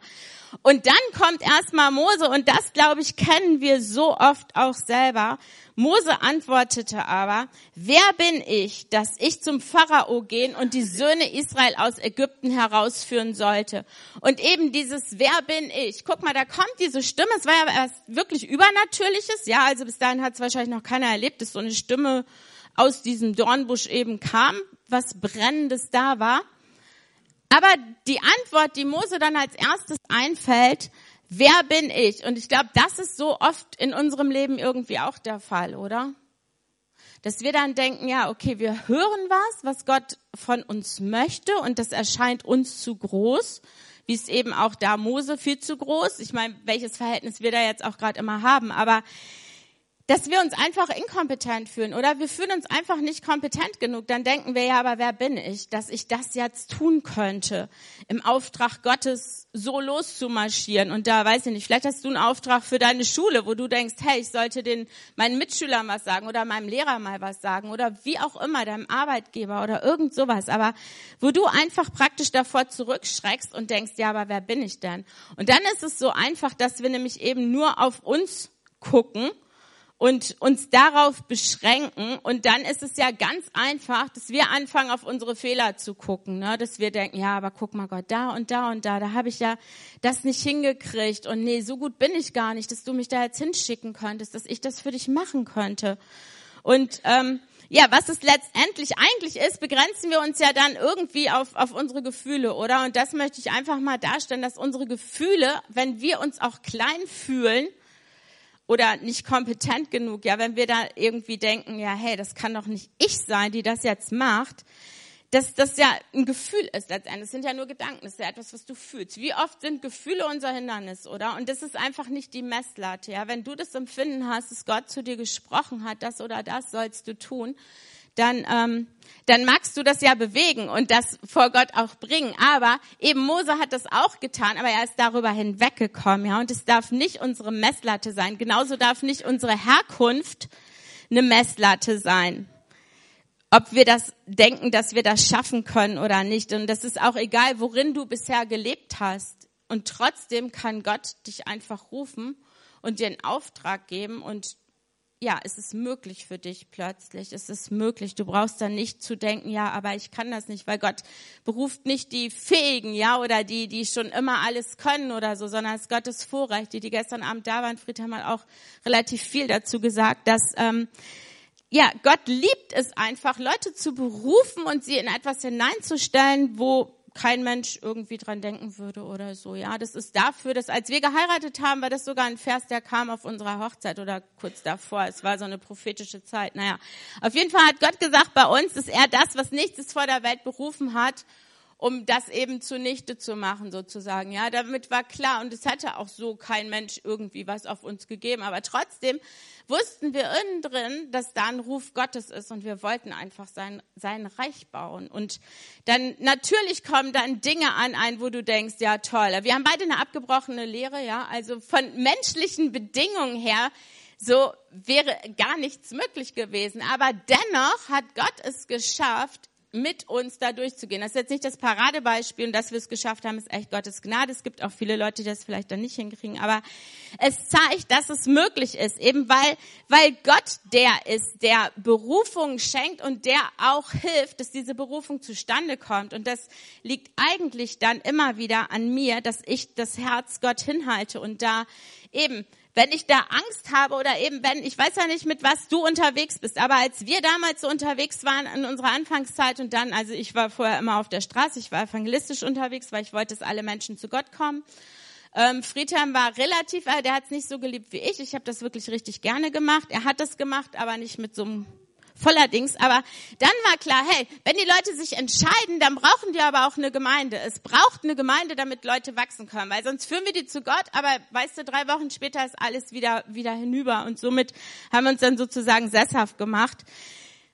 Und 0.61 0.87
dann 0.87 0.95
kommt 1.13 1.41
erstmal 1.41 1.91
Mose 1.91 2.29
und 2.29 2.47
das, 2.47 2.71
glaube 2.73 3.01
ich, 3.01 3.15
kennen 3.17 3.59
wir 3.59 3.81
so 3.81 4.15
oft 4.15 4.55
auch 4.55 4.73
selber. 4.73 5.37
Mose 5.79 6.23
antwortete 6.23 7.05
aber, 7.05 7.47
wer 7.75 8.01
bin 8.17 8.41
ich, 8.47 8.89
dass 8.89 9.13
ich 9.19 9.43
zum 9.43 9.61
Pharao 9.61 10.23
gehen 10.23 10.55
und 10.55 10.73
die 10.73 10.81
Söhne 10.81 11.31
Israel 11.31 11.75
aus 11.77 11.99
Ägypten 11.99 12.49
herausführen 12.49 13.35
sollte? 13.35 13.85
Und 14.19 14.39
eben 14.39 14.71
dieses, 14.71 15.19
wer 15.19 15.39
bin 15.45 15.69
ich? 15.69 16.03
Guck 16.03 16.23
mal, 16.23 16.33
da 16.33 16.45
kommt 16.45 16.73
diese 16.79 17.03
Stimme, 17.03 17.29
es 17.37 17.45
war 17.45 17.53
ja 17.53 17.83
erst 17.83 17.93
wirklich 18.07 18.49
Übernatürliches, 18.49 19.45
ja, 19.45 19.65
also 19.65 19.85
bis 19.85 19.99
dahin 19.99 20.23
hat 20.23 20.33
es 20.33 20.39
wahrscheinlich 20.39 20.73
noch 20.73 20.81
keiner 20.81 21.11
erlebt, 21.11 21.43
dass 21.43 21.53
so 21.53 21.59
eine 21.59 21.71
Stimme 21.71 22.25
aus 22.75 23.03
diesem 23.03 23.35
Dornbusch 23.35 23.85
eben 23.85 24.19
kam, 24.19 24.55
was 24.87 25.19
Brennendes 25.21 25.91
da 25.91 26.17
war. 26.17 26.41
Aber 27.49 27.71
die 28.07 28.19
Antwort, 28.19 28.75
die 28.75 28.85
Mose 28.85 29.19
dann 29.19 29.35
als 29.35 29.53
erstes 29.53 29.97
einfällt, 30.09 30.89
wer 31.29 31.63
bin 31.67 31.89
ich? 31.89 32.25
Und 32.25 32.37
ich 32.37 32.49
glaube, 32.49 32.69
das 32.73 32.99
ist 32.99 33.17
so 33.17 33.39
oft 33.39 33.75
in 33.77 33.93
unserem 33.93 34.31
Leben 34.31 34.59
irgendwie 34.59 34.99
auch 34.99 35.17
der 35.17 35.39
Fall, 35.39 35.75
oder? 35.75 36.13
Dass 37.21 37.41
wir 37.41 37.51
dann 37.51 37.75
denken, 37.75 38.07
ja, 38.07 38.29
okay, 38.29 38.59
wir 38.59 38.87
hören 38.87 39.29
was, 39.29 39.63
was 39.63 39.85
Gott 39.85 40.17
von 40.35 40.63
uns 40.63 40.99
möchte 40.99 41.55
und 41.57 41.79
das 41.79 41.91
erscheint 41.91 42.45
uns 42.45 42.81
zu 42.81 42.95
groß, 42.95 43.61
wie 44.05 44.13
es 44.13 44.29
eben 44.29 44.53
auch 44.53 44.75
da 44.75 44.97
Mose 44.97 45.37
viel 45.37 45.59
zu 45.59 45.77
groß. 45.77 46.19
Ich 46.19 46.31
meine, 46.31 46.55
welches 46.63 46.95
Verhältnis 46.95 47.41
wir 47.41 47.51
da 47.51 47.61
jetzt 47.61 47.83
auch 47.83 47.97
gerade 47.97 48.19
immer 48.19 48.41
haben, 48.41 48.71
aber 48.71 49.03
dass 50.07 50.29
wir 50.29 50.39
uns 50.39 50.53
einfach 50.53 50.87
inkompetent 50.89 51.67
fühlen 51.67 51.93
oder 51.93 52.17
wir 52.17 52.29
fühlen 52.29 52.53
uns 52.53 52.65
einfach 52.67 52.95
nicht 52.95 53.25
kompetent 53.25 53.81
genug, 53.81 54.07
dann 54.07 54.23
denken 54.23 54.55
wir 54.55 54.63
ja, 54.63 54.79
aber 54.79 54.97
wer 54.97 55.11
bin 55.11 55.35
ich, 55.35 55.69
dass 55.69 55.89
ich 55.89 56.07
das 56.07 56.33
jetzt 56.33 56.71
tun 56.71 57.03
könnte, 57.03 57.67
im 58.07 58.23
Auftrag 58.23 58.83
Gottes 58.83 59.49
so 59.51 59.81
loszumarschieren. 59.81 60.91
Und 60.91 61.07
da 61.07 61.25
weiß 61.25 61.47
ich 61.47 61.51
nicht, 61.51 61.65
vielleicht 61.65 61.85
hast 61.85 62.05
du 62.05 62.07
einen 62.07 62.17
Auftrag 62.17 62.63
für 62.63 62.79
deine 62.79 63.03
Schule, 63.03 63.45
wo 63.45 63.53
du 63.53 63.67
denkst, 63.67 63.95
hey, 63.99 64.21
ich 64.21 64.29
sollte 64.29 64.63
den 64.63 64.87
meinen 65.17 65.37
Mitschülern 65.37 65.85
was 65.89 66.05
sagen 66.05 66.27
oder 66.27 66.45
meinem 66.45 66.69
Lehrer 66.69 66.99
mal 66.99 67.19
was 67.19 67.41
sagen 67.41 67.69
oder 67.69 67.93
wie 68.05 68.17
auch 68.17 68.39
immer, 68.41 68.63
deinem 68.63 68.87
Arbeitgeber 68.89 69.61
oder 69.61 69.83
irgend 69.83 70.13
sowas. 70.13 70.47
Aber 70.47 70.73
wo 71.19 71.31
du 71.31 71.45
einfach 71.45 71.91
praktisch 71.91 72.31
davor 72.31 72.69
zurückschreckst 72.69 73.53
und 73.53 73.69
denkst, 73.71 73.93
ja, 73.97 74.11
aber 74.11 74.29
wer 74.29 74.39
bin 74.39 74.61
ich 74.61 74.79
denn? 74.79 75.03
Und 75.35 75.49
dann 75.49 75.61
ist 75.73 75.83
es 75.83 75.99
so 75.99 76.11
einfach, 76.11 76.53
dass 76.53 76.81
wir 76.81 76.89
nämlich 76.89 77.19
eben 77.19 77.51
nur 77.51 77.79
auf 77.81 77.99
uns 78.03 78.51
gucken 78.79 79.31
und 79.97 80.35
uns 80.39 80.69
darauf 80.69 81.23
beschränken. 81.23 82.19
Und 82.21 82.45
dann 82.45 82.61
ist 82.61 82.83
es 82.83 82.97
ja 82.97 83.11
ganz 83.11 83.45
einfach, 83.53 84.09
dass 84.09 84.29
wir 84.29 84.49
anfangen, 84.51 84.91
auf 84.91 85.03
unsere 85.03 85.35
Fehler 85.35 85.77
zu 85.77 85.95
gucken. 85.95 86.39
Ne? 86.39 86.57
Dass 86.57 86.79
wir 86.79 86.91
denken, 86.91 87.17
ja, 87.17 87.35
aber 87.35 87.51
guck 87.51 87.73
mal 87.73 87.87
Gott, 87.87 88.05
da 88.09 88.29
und 88.29 88.51
da 88.51 88.69
und 88.71 88.85
da, 88.85 88.99
da 88.99 89.13
habe 89.13 89.29
ich 89.29 89.39
ja 89.39 89.57
das 90.01 90.23
nicht 90.23 90.41
hingekriegt. 90.41 91.25
Und 91.25 91.43
nee, 91.43 91.61
so 91.61 91.77
gut 91.77 91.97
bin 91.97 92.11
ich 92.11 92.33
gar 92.33 92.53
nicht, 92.53 92.71
dass 92.71 92.83
du 92.83 92.93
mich 92.93 93.07
da 93.07 93.23
jetzt 93.23 93.39
hinschicken 93.39 93.93
könntest, 93.93 94.35
dass 94.35 94.45
ich 94.45 94.61
das 94.61 94.81
für 94.81 94.91
dich 94.91 95.07
machen 95.07 95.45
könnte. 95.45 95.97
Und 96.61 97.01
ähm, 97.03 97.39
ja, 97.69 97.87
was 97.89 98.07
es 98.07 98.21
letztendlich 98.21 98.97
eigentlich 98.97 99.37
ist, 99.37 99.59
begrenzen 99.59 100.11
wir 100.11 100.21
uns 100.21 100.39
ja 100.39 100.53
dann 100.53 100.75
irgendwie 100.75 101.29
auf, 101.29 101.55
auf 101.55 101.73
unsere 101.73 102.03
Gefühle, 102.03 102.53
oder? 102.53 102.85
Und 102.85 102.95
das 102.95 103.13
möchte 103.13 103.39
ich 103.39 103.51
einfach 103.51 103.79
mal 103.79 103.97
darstellen, 103.97 104.41
dass 104.41 104.57
unsere 104.57 104.85
Gefühle, 104.85 105.59
wenn 105.69 105.99
wir 105.99 106.19
uns 106.19 106.39
auch 106.39 106.61
klein 106.61 107.07
fühlen, 107.07 107.67
oder 108.67 108.97
nicht 108.97 109.25
kompetent 109.25 109.91
genug. 109.91 110.25
Ja, 110.25 110.37
wenn 110.37 110.55
wir 110.55 110.67
da 110.67 110.85
irgendwie 110.95 111.37
denken, 111.37 111.79
ja, 111.79 111.95
hey, 111.95 112.15
das 112.15 112.35
kann 112.35 112.53
doch 112.53 112.67
nicht 112.67 112.91
ich 112.97 113.17
sein, 113.17 113.51
die 113.51 113.63
das 113.63 113.83
jetzt 113.83 114.11
macht, 114.11 114.65
dass 115.31 115.53
das 115.53 115.75
ja 115.77 115.93
ein 116.13 116.25
Gefühl 116.25 116.69
ist 116.73 116.89
letztendlich. 116.89 117.23
Das 117.23 117.31
sind 117.31 117.43
ja 117.43 117.53
nur 117.53 117.65
Gedanken, 117.65 117.99
das 118.03 118.13
ist 118.13 118.19
ja 118.19 118.29
etwas, 118.29 118.53
was 118.53 118.65
du 118.65 118.75
fühlst. 118.75 119.17
Wie 119.17 119.33
oft 119.33 119.59
sind 119.59 119.81
Gefühle 119.81 120.25
unser 120.25 120.53
Hindernis, 120.53 121.05
oder? 121.05 121.35
Und 121.35 121.49
das 121.49 121.63
ist 121.63 121.75
einfach 121.75 122.07
nicht 122.07 122.33
die 122.33 122.43
Messlatte. 122.43 123.11
Ja, 123.11 123.27
wenn 123.27 123.43
du 123.43 123.55
das 123.55 123.75
Empfinden 123.75 124.27
hast, 124.27 124.51
dass 124.51 124.65
Gott 124.65 124.89
zu 124.89 125.03
dir 125.03 125.17
gesprochen 125.17 125.83
hat, 125.83 126.01
das 126.01 126.21
oder 126.21 126.43
das 126.43 126.71
sollst 126.71 127.07
du 127.07 127.17
tun, 127.17 127.55
dann, 128.17 128.45
ähm, 128.51 128.87
dann 129.25 129.45
magst 129.45 129.75
du 129.77 129.83
das 129.83 130.01
ja 130.01 130.15
bewegen 130.15 130.69
und 130.69 130.91
das 130.91 131.17
vor 131.25 131.49
Gott 131.51 131.69
auch 131.73 131.95
bringen. 131.95 132.33
Aber 132.39 132.79
eben 132.99 133.19
Mose 133.19 133.59
hat 133.59 133.73
das 133.73 133.85
auch 133.87 134.19
getan, 134.19 134.57
aber 134.57 134.69
er 134.69 134.83
ist 134.83 134.95
darüber 134.97 135.31
hinweggekommen, 135.31 136.27
ja. 136.27 136.39
Und 136.39 136.51
es 136.51 136.65
darf 136.65 136.91
nicht 136.91 137.21
unsere 137.21 137.51
Messlatte 137.51 138.13
sein. 138.13 138.37
Genauso 138.37 138.77
darf 138.77 139.03
nicht 139.03 139.23
unsere 139.23 139.57
Herkunft 139.57 140.49
eine 141.09 141.21
Messlatte 141.21 141.99
sein. 141.99 142.49
Ob 143.49 143.71
wir 143.71 143.85
das 143.85 144.13
denken, 144.25 144.71
dass 144.71 144.93
wir 144.93 145.03
das 145.03 145.25
schaffen 145.25 145.63
können 145.63 145.97
oder 145.97 146.23
nicht. 146.23 146.51
Und 146.51 146.67
das 146.67 146.83
ist 146.83 147.01
auch 147.01 147.15
egal, 147.15 147.59
worin 147.59 147.93
du 147.93 148.05
bisher 148.05 148.45
gelebt 148.45 148.99
hast. 148.99 149.47
Und 149.69 149.87
trotzdem 149.87 150.51
kann 150.51 150.83
Gott 150.83 151.15
dich 151.25 151.47
einfach 151.47 151.91
rufen 151.91 152.35
und 152.81 152.99
dir 152.99 153.07
einen 153.07 153.23
Auftrag 153.23 153.87
geben 153.87 154.21
und 154.21 154.57
ja, 155.19 155.39
es 155.43 155.57
ist 155.57 155.73
möglich 155.73 156.27
für 156.27 156.37
dich 156.37 156.69
plötzlich. 156.69 157.33
Es 157.33 157.49
ist 157.49 157.71
möglich. 157.71 158.13
Du 158.13 158.25
brauchst 158.25 158.61
dann 158.61 158.75
nicht 158.75 159.01
zu 159.01 159.17
denken, 159.17 159.49
ja, 159.49 159.71
aber 159.71 159.95
ich 159.95 160.11
kann 160.11 160.29
das 160.29 160.47
nicht, 160.47 160.67
weil 160.67 160.77
Gott 160.77 161.01
beruft 161.43 161.85
nicht 161.85 162.11
die 162.11 162.29
Fähigen, 162.29 162.93
ja, 162.93 163.19
oder 163.19 163.43
die, 163.43 163.67
die 163.67 163.85
schon 163.85 164.07
immer 164.07 164.39
alles 164.45 164.77
können 164.77 165.11
oder 165.11 165.35
so, 165.35 165.47
sondern 165.47 165.75
es 165.75 165.81
ist 165.81 165.89
Gottes 165.89 166.23
Vorrecht. 166.23 166.71
Die, 166.73 166.79
die 166.79 166.91
gestern 166.91 167.23
Abend 167.23 167.47
da 167.47 167.63
waren, 167.63 167.77
Fried 167.77 167.99
haben 167.99 168.13
halt 168.13 168.25
auch 168.27 168.45
relativ 168.85 169.23
viel 169.23 169.47
dazu 169.47 169.79
gesagt, 169.79 170.27
dass, 170.27 170.53
ähm, 170.55 170.87
ja, 171.69 171.91
Gott 172.03 172.27
liebt 172.27 172.73
es 172.73 172.95
einfach, 172.95 173.39
Leute 173.39 173.73
zu 173.73 173.95
berufen 173.95 174.63
und 174.63 174.83
sie 174.83 174.97
in 174.97 175.07
etwas 175.07 175.41
hineinzustellen, 175.41 176.59
wo 176.59 176.96
kein 177.17 177.43
Mensch 177.43 177.79
irgendwie 177.81 178.17
dran 178.17 178.41
denken 178.41 178.77
würde 178.77 179.03
oder 179.03 179.33
so. 179.33 179.55
Ja, 179.55 179.77
das 179.77 179.95
ist 179.95 180.15
dafür, 180.15 180.53
dass 180.53 180.69
als 180.69 180.89
wir 180.89 181.01
geheiratet 181.01 181.59
haben, 181.61 181.81
war 181.81 181.89
das 181.89 182.05
sogar 182.05 182.25
ein 182.25 182.37
Vers, 182.37 182.67
der 182.67 182.79
kam 182.79 183.09
auf 183.09 183.25
unserer 183.25 183.59
Hochzeit 183.59 183.97
oder 183.97 184.21
kurz 184.39 184.61
davor. 184.61 185.05
Es 185.05 185.23
war 185.23 185.39
so 185.39 185.45
eine 185.45 185.57
prophetische 185.57 186.23
Zeit. 186.23 186.55
Naja, 186.55 186.77
auf 187.21 187.33
jeden 187.33 187.49
Fall 187.49 187.65
hat 187.65 187.79
Gott 187.79 187.99
gesagt, 187.99 188.33
bei 188.35 188.45
uns 188.45 188.73
ist 188.77 188.89
er 188.89 189.07
das, 189.07 189.35
was 189.35 189.51
nichts 189.51 189.79
ist 189.79 189.93
vor 189.93 190.05
der 190.05 190.21
Welt 190.21 190.43
berufen 190.43 190.93
hat 190.93 191.25
um 191.77 192.05
das 192.05 192.29
eben 192.29 192.59
zunichte 192.61 193.17
zu 193.17 193.35
machen 193.35 193.71
sozusagen. 193.71 194.31
Ja, 194.31 194.49
damit 194.49 194.89
war 194.89 195.03
klar 195.03 195.41
und 195.41 195.53
es 195.53 195.65
hätte 195.65 195.97
auch 195.97 196.07
so 196.07 196.35
kein 196.35 196.69
Mensch 196.69 196.99
irgendwie 197.03 197.45
was 197.45 197.65
auf 197.65 197.83
uns 197.83 198.07
gegeben, 198.07 198.41
aber 198.41 198.61
trotzdem 198.61 199.19
wussten 199.67 200.13
wir 200.13 200.29
innen 200.41 200.61
drin, 200.61 201.11
dass 201.11 201.33
da 201.33 201.45
ein 201.45 201.59
Ruf 201.59 201.93
Gottes 201.93 202.31
ist 202.31 202.51
und 202.51 202.63
wir 202.63 202.81
wollten 202.81 203.13
einfach 203.13 203.47
sein 203.47 203.83
sein 203.95 204.25
Reich 204.25 204.67
bauen 204.67 205.07
und 205.07 205.39
dann 205.85 206.15
natürlich 206.19 206.83
kommen 206.83 207.13
dann 207.13 207.41
Dinge 207.41 207.73
an 207.73 207.93
ein, 207.93 208.19
wo 208.19 208.29
du 208.29 208.43
denkst, 208.43 208.75
ja 208.79 208.97
toll. 208.97 209.39
Wir 209.43 209.53
haben 209.53 209.63
beide 209.63 209.83
eine 209.83 209.99
abgebrochene 209.99 210.65
Lehre, 210.65 211.05
ja, 211.05 211.27
also 211.29 211.59
von 211.59 211.95
menschlichen 211.95 212.71
Bedingungen 212.71 213.35
her 213.35 213.71
so 214.19 214.51
wäre 214.71 215.15
gar 215.37 215.57
nichts 215.57 215.91
möglich 215.91 216.33
gewesen. 216.33 216.81
Aber 216.81 217.11
dennoch 217.13 217.89
hat 217.89 218.15
Gott 218.15 218.33
es 218.43 218.65
geschafft, 218.67 219.49
mit 219.81 220.07
uns 220.09 220.37
da 220.37 220.51
durchzugehen. 220.51 221.01
Das 221.01 221.11
ist 221.11 221.15
jetzt 221.15 221.29
nicht 221.29 221.45
das 221.45 221.57
Paradebeispiel 221.57 222.47
und 222.47 222.53
dass 222.53 222.71
wir 222.71 222.77
es 222.77 222.89
geschafft 222.89 223.25
haben, 223.25 223.37
ist 223.37 223.51
echt 223.51 223.71
Gottes 223.71 224.01
Gnade. 224.01 224.31
Es 224.31 224.43
gibt 224.43 224.63
auch 224.63 224.71
viele 224.71 224.95
Leute, 224.95 225.23
die 225.23 225.29
das 225.29 225.43
vielleicht 225.43 225.71
dann 225.71 225.81
nicht 225.81 225.95
hinkriegen, 225.95 226.39
aber 226.39 226.61
es 227.19 227.49
zeigt, 227.49 227.91
dass 227.91 228.09
es 228.09 228.25
möglich 228.25 228.77
ist, 228.77 228.99
eben 228.99 229.29
weil, 229.29 229.57
weil 229.89 230.11
Gott 230.23 230.59
der 230.73 230.91
ist, 231.05 231.41
der 231.41 231.71
Berufung 231.75 232.59
schenkt 232.59 233.01
und 233.01 233.25
der 233.25 233.39
auch 233.57 233.91
hilft, 233.91 234.39
dass 234.39 234.51
diese 234.51 234.75
Berufung 234.75 235.21
zustande 235.21 235.77
kommt. 235.77 236.13
Und 236.13 236.27
das 236.27 236.47
liegt 236.83 237.11
eigentlich 237.15 237.79
dann 237.79 238.01
immer 238.01 238.37
wieder 238.37 238.71
an 238.71 238.93
mir, 238.93 239.21
dass 239.21 239.41
ich 239.45 239.73
das 239.75 239.97
Herz 239.97 240.41
Gott 240.41 240.61
hinhalte 240.61 241.21
und 241.21 241.41
da 241.41 241.65
eben 242.11 242.45
wenn 242.77 242.91
ich 242.91 243.07
da 243.07 243.25
Angst 243.29 243.71
habe 243.73 243.95
oder 243.95 244.19
eben 244.19 244.43
wenn, 244.43 244.63
ich 244.63 244.77
weiß 244.77 244.95
ja 244.97 245.07
nicht, 245.07 245.25
mit 245.25 245.41
was 245.41 245.67
du 245.67 245.83
unterwegs 245.83 246.37
bist, 246.37 246.59
aber 246.59 246.75
als 246.75 247.07
wir 247.07 247.21
damals 247.21 247.61
so 247.61 247.67
unterwegs 247.67 248.23
waren 248.23 248.45
in 248.55 248.65
unserer 248.65 248.91
Anfangszeit 248.91 249.59
und 249.59 249.73
dann, 249.73 249.93
also 249.93 250.13
ich 250.13 250.35
war 250.35 250.51
vorher 250.51 250.77
immer 250.77 250.99
auf 250.99 251.09
der 251.09 251.21
Straße, 251.21 251.57
ich 251.57 251.71
war 251.71 251.83
evangelistisch 251.83 252.43
unterwegs, 252.43 252.91
weil 252.91 253.01
ich 253.01 253.13
wollte, 253.13 253.35
dass 253.35 253.41
alle 253.41 253.63
Menschen 253.63 253.97
zu 253.97 254.09
Gott 254.09 254.31
kommen. 254.31 254.63
Ähm, 255.33 255.63
Friedhelm 255.63 256.13
war 256.13 256.37
relativ, 256.37 256.85
äh, 256.85 257.01
der 257.01 257.15
hat 257.15 257.23
es 257.25 257.31
nicht 257.31 257.49
so 257.49 257.57
geliebt 257.57 257.91
wie 257.91 257.97
ich. 257.97 258.19
Ich 258.19 258.35
habe 258.35 258.45
das 258.45 258.61
wirklich 258.61 258.89
richtig 258.91 259.21
gerne 259.21 259.49
gemacht. 259.49 259.87
Er 259.89 260.03
hat 260.03 260.19
das 260.19 260.37
gemacht, 260.37 260.71
aber 260.77 260.97
nicht 260.97 261.17
mit 261.17 261.35
so 261.35 261.45
einem 261.45 261.65
voller 262.17 262.47
Dings. 262.47 262.75
Aber 262.75 263.03
dann 263.39 263.49
war 263.65 263.77
klar, 263.77 264.03
hey, 264.09 264.27
wenn 264.45 264.55
die 264.55 264.65
Leute 264.65 264.95
sich 264.95 265.17
entscheiden, 265.17 265.79
dann 265.79 265.95
brauchen 265.95 266.33
die 266.33 266.41
aber 266.41 266.67
auch 266.67 266.77
eine 266.77 266.91
Gemeinde. 266.91 267.37
Es 267.39 267.59
braucht 267.59 268.03
eine 268.03 268.15
Gemeinde, 268.15 268.55
damit 268.55 268.83
Leute 268.85 269.15
wachsen 269.15 269.47
können, 269.47 269.69
weil 269.71 269.83
sonst 269.83 270.05
führen 270.05 270.25
wir 270.25 270.33
die 270.33 270.45
zu 270.45 270.61
Gott, 270.61 270.85
aber 270.91 271.09
weißt 271.31 271.57
du, 271.57 271.63
drei 271.63 271.87
Wochen 271.87 272.09
später 272.09 272.45
ist 272.45 272.55
alles 272.59 272.91
wieder, 272.91 273.23
wieder 273.27 273.53
hinüber 273.53 274.05
und 274.05 274.19
somit 274.19 274.53
haben 274.91 275.05
wir 275.05 275.11
uns 275.11 275.21
dann 275.21 275.37
sozusagen 275.37 275.89
sesshaft 275.89 276.37
gemacht. 276.37 276.83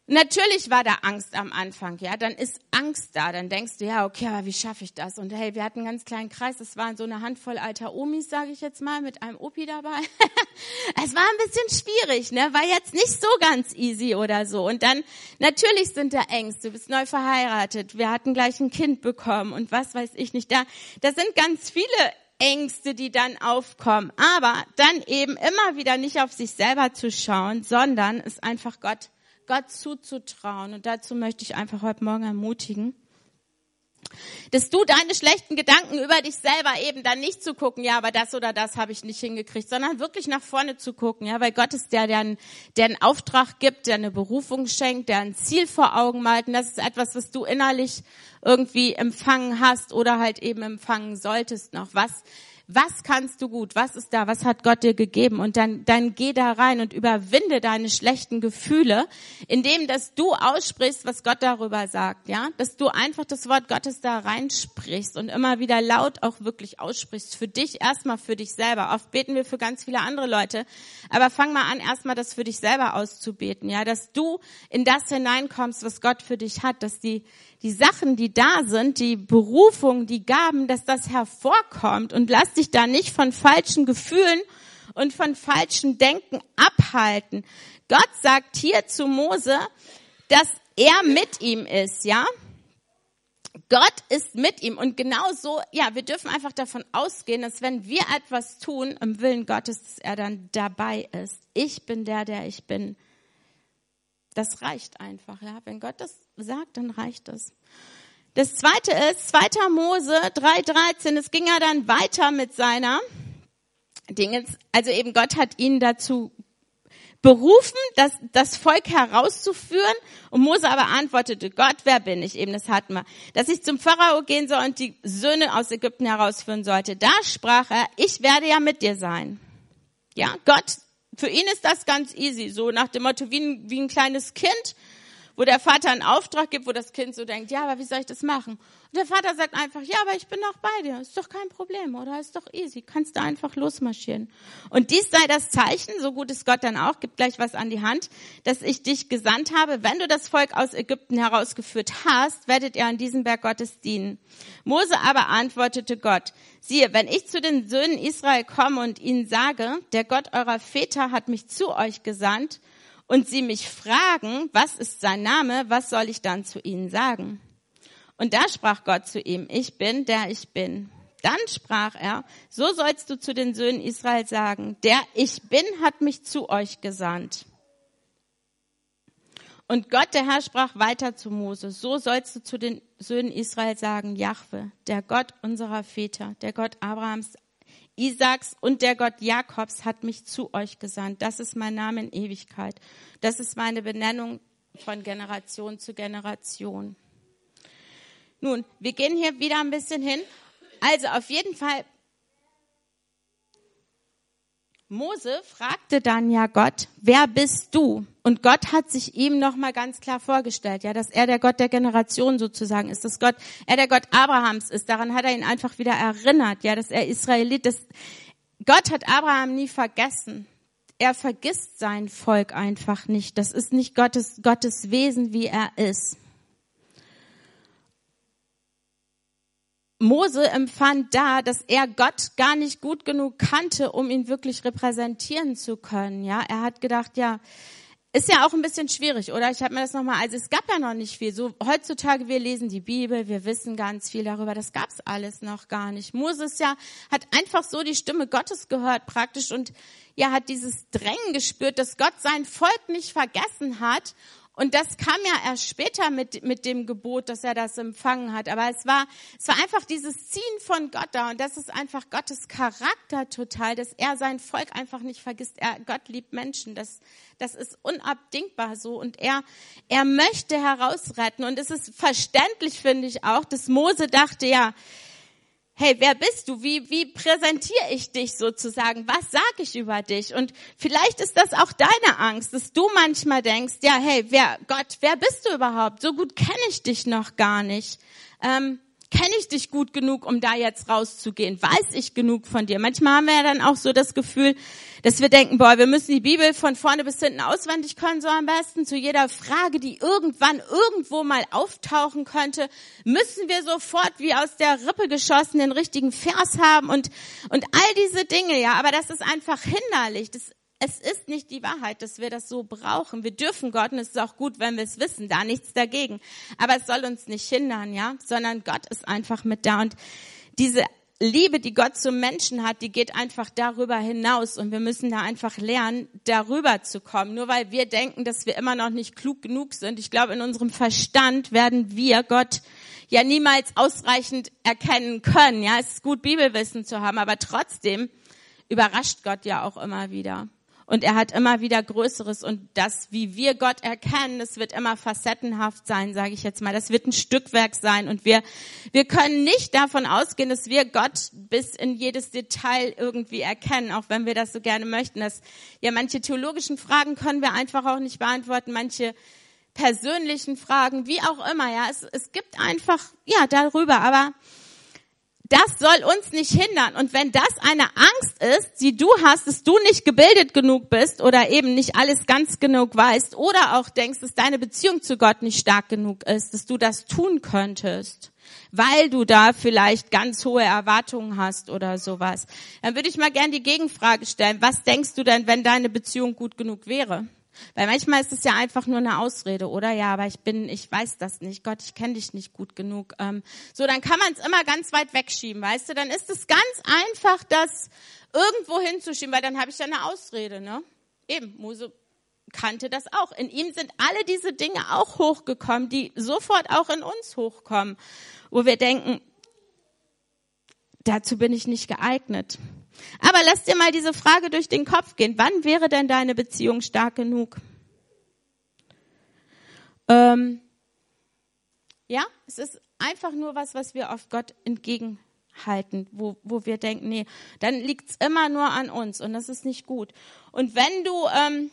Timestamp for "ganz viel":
243.78-244.26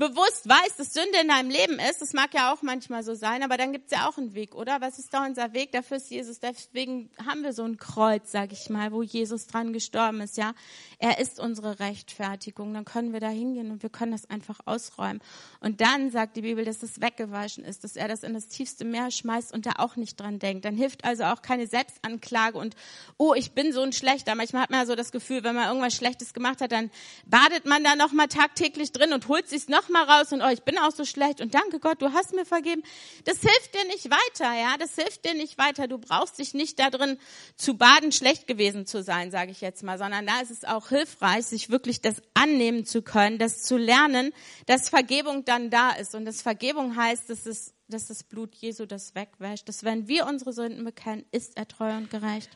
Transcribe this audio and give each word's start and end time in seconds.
bewusst 0.00 0.48
weißt, 0.48 0.80
dass 0.80 0.94
Sünde 0.94 1.18
in 1.20 1.28
deinem 1.28 1.50
Leben 1.50 1.78
ist, 1.78 2.00
das 2.00 2.14
mag 2.14 2.32
ja 2.32 2.52
auch 2.52 2.62
manchmal 2.62 3.04
so 3.04 3.14
sein, 3.14 3.42
aber 3.42 3.58
dann 3.58 3.70
gibt's 3.70 3.92
ja 3.92 4.08
auch 4.08 4.16
einen 4.16 4.34
Weg, 4.34 4.54
oder? 4.54 4.80
Was 4.80 4.98
ist 4.98 5.12
da 5.12 5.26
unser 5.26 5.52
Weg? 5.52 5.72
Dafür 5.72 5.98
ist 5.98 6.10
Jesus. 6.10 6.40
Deswegen 6.40 7.10
haben 7.24 7.42
wir 7.42 7.52
so 7.52 7.64
ein 7.64 7.76
Kreuz, 7.76 8.32
sag 8.32 8.50
ich 8.50 8.70
mal, 8.70 8.92
wo 8.92 9.02
Jesus 9.02 9.46
dran 9.46 9.74
gestorben 9.74 10.22
ist, 10.22 10.38
ja. 10.38 10.54
Er 10.98 11.18
ist 11.18 11.38
unsere 11.38 11.80
Rechtfertigung. 11.80 12.72
Dann 12.72 12.86
können 12.86 13.12
wir 13.12 13.20
da 13.20 13.28
hingehen 13.28 13.70
und 13.70 13.82
wir 13.82 13.90
können 13.90 14.12
das 14.12 14.28
einfach 14.28 14.60
ausräumen. 14.64 15.20
Und 15.60 15.82
dann 15.82 16.10
sagt 16.10 16.36
die 16.36 16.42
Bibel, 16.42 16.64
dass 16.64 16.82
es 16.82 17.02
weggewaschen 17.02 17.62
ist, 17.62 17.84
dass 17.84 17.94
er 17.94 18.08
das 18.08 18.22
in 18.22 18.32
das 18.32 18.48
tiefste 18.48 18.86
Meer 18.86 19.10
schmeißt 19.10 19.52
und 19.52 19.66
da 19.66 19.72
auch 19.76 19.96
nicht 19.96 20.18
dran 20.18 20.38
denkt. 20.38 20.64
Dann 20.64 20.76
hilft 20.76 21.04
also 21.04 21.24
auch 21.24 21.42
keine 21.42 21.66
Selbstanklage 21.66 22.56
und, 22.56 22.74
oh, 23.18 23.34
ich 23.34 23.52
bin 23.52 23.74
so 23.74 23.82
ein 23.82 23.92
Schlechter. 23.92 24.34
Manchmal 24.34 24.62
hat 24.62 24.70
man 24.70 24.80
ja 24.80 24.86
so 24.86 24.94
das 24.94 25.12
Gefühl, 25.12 25.44
wenn 25.44 25.54
man 25.54 25.68
irgendwas 25.68 25.94
Schlechtes 25.94 26.32
gemacht 26.32 26.62
hat, 26.62 26.72
dann 26.72 26.90
badet 27.26 27.66
man 27.66 27.84
da 27.84 27.96
nochmal 27.96 28.28
tagtäglich 28.28 28.92
drin 28.92 29.12
und 29.12 29.28
holt 29.28 29.46
sich's 29.46 29.68
noch 29.68 29.89
mal 29.90 30.04
raus 30.04 30.32
und 30.32 30.42
oh, 30.42 30.48
ich 30.48 30.62
bin 30.62 30.78
auch 30.78 30.92
so 30.92 31.04
schlecht 31.04 31.40
und 31.40 31.54
danke 31.54 31.78
Gott, 31.78 32.00
du 32.00 32.12
hast 32.12 32.34
mir 32.34 32.44
vergeben. 32.44 32.82
Das 33.24 33.40
hilft 33.40 33.74
dir 33.74 33.84
nicht 33.86 34.10
weiter, 34.10 34.52
ja, 34.52 34.76
das 34.78 34.94
hilft 34.94 35.24
dir 35.24 35.34
nicht 35.34 35.58
weiter. 35.58 35.88
Du 35.88 35.98
brauchst 35.98 36.38
dich 36.38 36.54
nicht 36.54 36.78
da 36.78 36.90
drin 36.90 37.18
zu 37.56 37.76
baden, 37.76 38.12
schlecht 38.12 38.46
gewesen 38.46 38.86
zu 38.86 39.02
sein, 39.02 39.30
sage 39.30 39.50
ich 39.50 39.60
jetzt 39.60 39.82
mal, 39.82 39.98
sondern 39.98 40.26
da 40.26 40.40
ist 40.40 40.50
es 40.50 40.64
auch 40.64 40.88
hilfreich, 40.88 41.46
sich 41.46 41.70
wirklich 41.70 42.00
das 42.00 42.22
annehmen 42.34 42.86
zu 42.86 43.02
können, 43.02 43.38
das 43.38 43.62
zu 43.62 43.76
lernen, 43.76 44.32
dass 44.66 44.88
Vergebung 44.88 45.44
dann 45.44 45.70
da 45.70 45.90
ist 45.90 46.14
und 46.14 46.24
dass 46.24 46.42
Vergebung 46.42 46.96
heißt, 46.96 47.28
dass 47.28 47.46
es 47.46 47.74
dass 47.90 48.06
das 48.06 48.22
Blut 48.22 48.54
Jesu 48.54 48.86
das 48.86 49.16
wegwäscht, 49.16 49.68
dass 49.68 49.82
wenn 49.82 50.06
wir 50.06 50.26
unsere 50.26 50.52
Sünden 50.52 50.84
bekennen, 50.84 51.24
ist 51.32 51.56
er 51.56 51.66
treu 51.66 51.96
und 51.96 52.08
gerecht. 52.08 52.50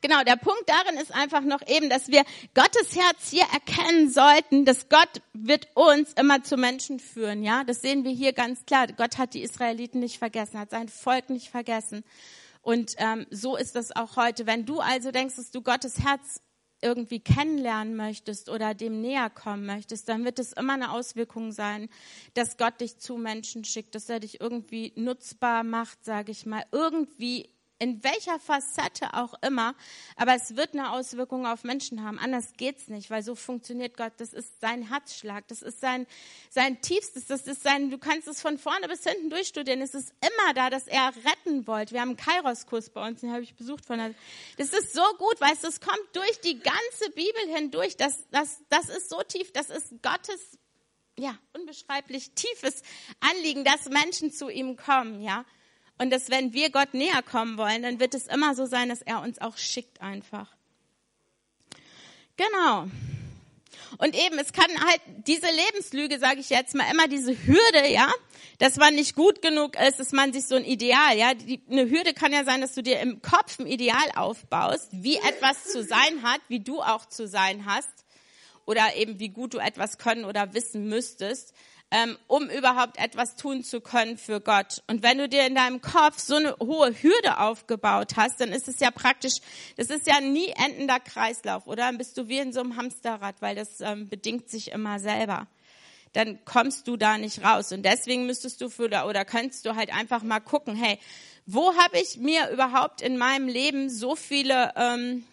Genau, 0.00 0.22
der 0.22 0.36
Punkt 0.36 0.62
darin 0.66 0.96
ist 1.00 1.12
einfach 1.12 1.40
noch 1.40 1.60
eben, 1.66 1.90
dass 1.90 2.08
wir 2.08 2.24
Gottes 2.54 2.94
Herz 2.94 3.30
hier 3.30 3.46
erkennen 3.52 4.10
sollten, 4.10 4.64
dass 4.64 4.88
Gott 4.88 5.22
wird 5.32 5.66
uns 5.74 6.12
immer 6.12 6.42
zu 6.44 6.56
Menschen 6.56 7.00
führen, 7.00 7.42
ja. 7.42 7.64
Das 7.64 7.80
sehen 7.80 8.04
wir 8.04 8.12
hier 8.12 8.32
ganz 8.32 8.64
klar. 8.64 8.86
Gott 8.86 9.18
hat 9.18 9.34
die 9.34 9.42
Israeliten 9.42 10.00
nicht 10.00 10.18
vergessen, 10.18 10.60
hat 10.60 10.70
sein 10.70 10.88
Volk 10.88 11.30
nicht 11.30 11.50
vergessen. 11.50 12.04
Und 12.62 12.94
ähm, 12.98 13.26
so 13.30 13.56
ist 13.56 13.76
das 13.76 13.94
auch 13.96 14.16
heute. 14.16 14.46
Wenn 14.46 14.66
du 14.66 14.80
also 14.80 15.10
denkst, 15.10 15.36
dass 15.36 15.50
du 15.50 15.62
Gottes 15.62 16.00
Herz 16.00 16.40
irgendwie 16.80 17.20
kennenlernen 17.20 17.96
möchtest 17.96 18.48
oder 18.48 18.74
dem 18.74 19.00
näher 19.00 19.30
kommen 19.30 19.66
möchtest, 19.66 20.08
dann 20.08 20.24
wird 20.24 20.38
es 20.38 20.52
immer 20.52 20.74
eine 20.74 20.92
Auswirkung 20.92 21.50
sein, 21.52 21.88
dass 22.34 22.56
Gott 22.56 22.80
dich 22.80 22.98
zu 22.98 23.16
Menschen 23.16 23.64
schickt, 23.64 23.94
dass 23.94 24.08
er 24.08 24.20
dich 24.20 24.40
irgendwie 24.40 24.92
nutzbar 24.96 25.64
macht, 25.64 26.04
sage 26.04 26.30
ich 26.30 26.46
mal, 26.46 26.64
irgendwie 26.70 27.50
in 27.78 28.02
welcher 28.02 28.38
Facette 28.40 29.14
auch 29.14 29.34
immer, 29.42 29.74
aber 30.16 30.34
es 30.34 30.56
wird 30.56 30.72
eine 30.72 30.92
Auswirkung 30.92 31.46
auf 31.46 31.64
Menschen 31.64 32.02
haben. 32.02 32.18
Anders 32.18 32.54
geht's 32.56 32.88
nicht, 32.88 33.10
weil 33.10 33.22
so 33.22 33.34
funktioniert 33.34 33.96
Gott. 33.96 34.12
Das 34.18 34.32
ist 34.32 34.60
sein 34.60 34.88
Herzschlag, 34.88 35.46
das 35.48 35.62
ist 35.62 35.80
sein 35.80 36.06
sein 36.50 36.80
tiefstes, 36.80 37.26
das 37.26 37.46
ist 37.46 37.62
sein. 37.62 37.90
Du 37.90 37.98
kannst 37.98 38.26
es 38.28 38.40
von 38.40 38.58
vorne 38.58 38.88
bis 38.88 39.04
hinten 39.04 39.30
durchstudieren. 39.30 39.80
Es 39.80 39.94
ist 39.94 40.12
immer 40.20 40.54
da, 40.54 40.70
dass 40.70 40.86
er 40.86 41.12
retten 41.24 41.66
wollte. 41.66 41.92
Wir 41.92 42.00
haben 42.00 42.10
einen 42.10 42.16
Kairos-Kurs 42.16 42.90
bei 42.90 43.06
uns, 43.06 43.20
den 43.20 43.32
habe 43.32 43.42
ich 43.42 43.54
besucht 43.54 43.84
von 43.84 43.98
der. 43.98 44.14
Das 44.56 44.72
ist 44.72 44.92
so 44.92 45.04
gut, 45.18 45.40
du, 45.40 45.68
es 45.68 45.80
kommt 45.80 46.08
durch 46.12 46.40
die 46.40 46.58
ganze 46.58 47.10
Bibel 47.14 47.54
hindurch. 47.54 47.96
Das 47.96 48.28
das 48.30 48.60
das 48.68 48.88
ist 48.88 49.08
so 49.08 49.22
tief, 49.22 49.52
das 49.52 49.70
ist 49.70 50.02
Gottes 50.02 50.58
ja 51.18 51.36
unbeschreiblich 51.54 52.32
tiefes 52.32 52.82
Anliegen, 53.20 53.64
dass 53.64 53.88
Menschen 53.88 54.32
zu 54.32 54.48
ihm 54.48 54.76
kommen, 54.76 55.20
ja. 55.20 55.44
Und 55.98 56.10
dass 56.10 56.30
wenn 56.30 56.52
wir 56.52 56.70
Gott 56.70 56.94
näher 56.94 57.22
kommen 57.22 57.58
wollen, 57.58 57.82
dann 57.82 58.00
wird 58.00 58.14
es 58.14 58.28
immer 58.28 58.54
so 58.54 58.66
sein, 58.66 58.88
dass 58.88 59.02
er 59.02 59.20
uns 59.20 59.40
auch 59.40 59.56
schickt 59.56 60.00
einfach. 60.00 60.48
Genau. 62.36 62.86
Und 63.98 64.14
eben, 64.14 64.38
es 64.38 64.52
kann 64.52 64.68
halt 64.86 65.00
diese 65.26 65.46
Lebenslüge, 65.46 66.18
sage 66.18 66.40
ich 66.40 66.50
jetzt 66.50 66.74
mal, 66.74 66.88
immer 66.90 67.08
diese 67.08 67.32
Hürde, 67.32 67.88
ja, 67.90 68.12
dass 68.58 68.76
man 68.76 68.94
nicht 68.94 69.14
gut 69.16 69.42
genug 69.42 69.76
ist, 69.80 69.98
dass 69.98 70.12
man 70.12 70.32
sich 70.32 70.46
so 70.46 70.56
ein 70.56 70.64
Ideal, 70.64 71.16
ja, 71.16 71.34
die, 71.34 71.60
eine 71.70 71.88
Hürde 71.88 72.14
kann 72.14 72.32
ja 72.32 72.44
sein, 72.44 72.60
dass 72.60 72.74
du 72.74 72.82
dir 72.82 73.00
im 73.00 73.22
Kopf 73.22 73.58
ein 73.58 73.66
Ideal 73.66 74.12
aufbaust, 74.14 74.88
wie 74.92 75.16
etwas 75.16 75.64
zu 75.64 75.82
sein 75.82 76.22
hat, 76.22 76.40
wie 76.48 76.60
du 76.60 76.80
auch 76.80 77.06
zu 77.06 77.26
sein 77.26 77.64
hast, 77.66 77.88
oder 78.66 78.94
eben 78.96 79.18
wie 79.18 79.30
gut 79.30 79.54
du 79.54 79.58
etwas 79.58 79.96
können 79.96 80.26
oder 80.26 80.52
wissen 80.52 80.88
müsstest 80.88 81.54
um 82.26 82.50
überhaupt 82.50 82.98
etwas 82.98 83.36
tun 83.36 83.64
zu 83.64 83.80
können 83.80 84.18
für 84.18 84.40
Gott. 84.40 84.82
Und 84.88 85.02
wenn 85.02 85.18
du 85.18 85.28
dir 85.28 85.46
in 85.46 85.54
deinem 85.54 85.80
Kopf 85.80 86.18
so 86.18 86.36
eine 86.36 86.54
hohe 86.60 86.92
Hürde 87.02 87.38
aufgebaut 87.38 88.16
hast, 88.16 88.40
dann 88.40 88.50
ist 88.50 88.68
es 88.68 88.78
ja 88.80 88.90
praktisch, 88.90 89.36
das 89.76 89.88
ist 89.88 90.06
ja 90.06 90.16
ein 90.16 90.32
nie 90.32 90.48
endender 90.48 91.00
Kreislauf, 91.00 91.66
oder? 91.66 91.84
Dann 91.84 91.98
bist 91.98 92.18
du 92.18 92.28
wie 92.28 92.38
in 92.38 92.52
so 92.52 92.60
einem 92.60 92.76
Hamsterrad, 92.76 93.36
weil 93.40 93.56
das 93.56 93.80
ähm, 93.80 94.08
bedingt 94.08 94.50
sich 94.50 94.70
immer 94.72 94.98
selber. 95.00 95.46
Dann 96.12 96.44
kommst 96.44 96.88
du 96.88 96.96
da 96.96 97.16
nicht 97.16 97.42
raus. 97.42 97.72
Und 97.72 97.84
deswegen 97.84 98.26
müsstest 98.26 98.60
du 98.60 98.68
für, 98.68 98.84
oder 98.84 99.24
könntest 99.24 99.64
du 99.64 99.74
halt 99.74 99.92
einfach 99.94 100.22
mal 100.22 100.40
gucken, 100.40 100.74
hey, 100.74 100.98
wo 101.46 101.74
habe 101.74 101.98
ich 101.98 102.18
mir 102.18 102.50
überhaupt 102.50 103.00
in 103.00 103.16
meinem 103.16 103.48
Leben 103.48 103.88
so 103.88 104.14
viele 104.14 104.72
ähm, 104.76 105.24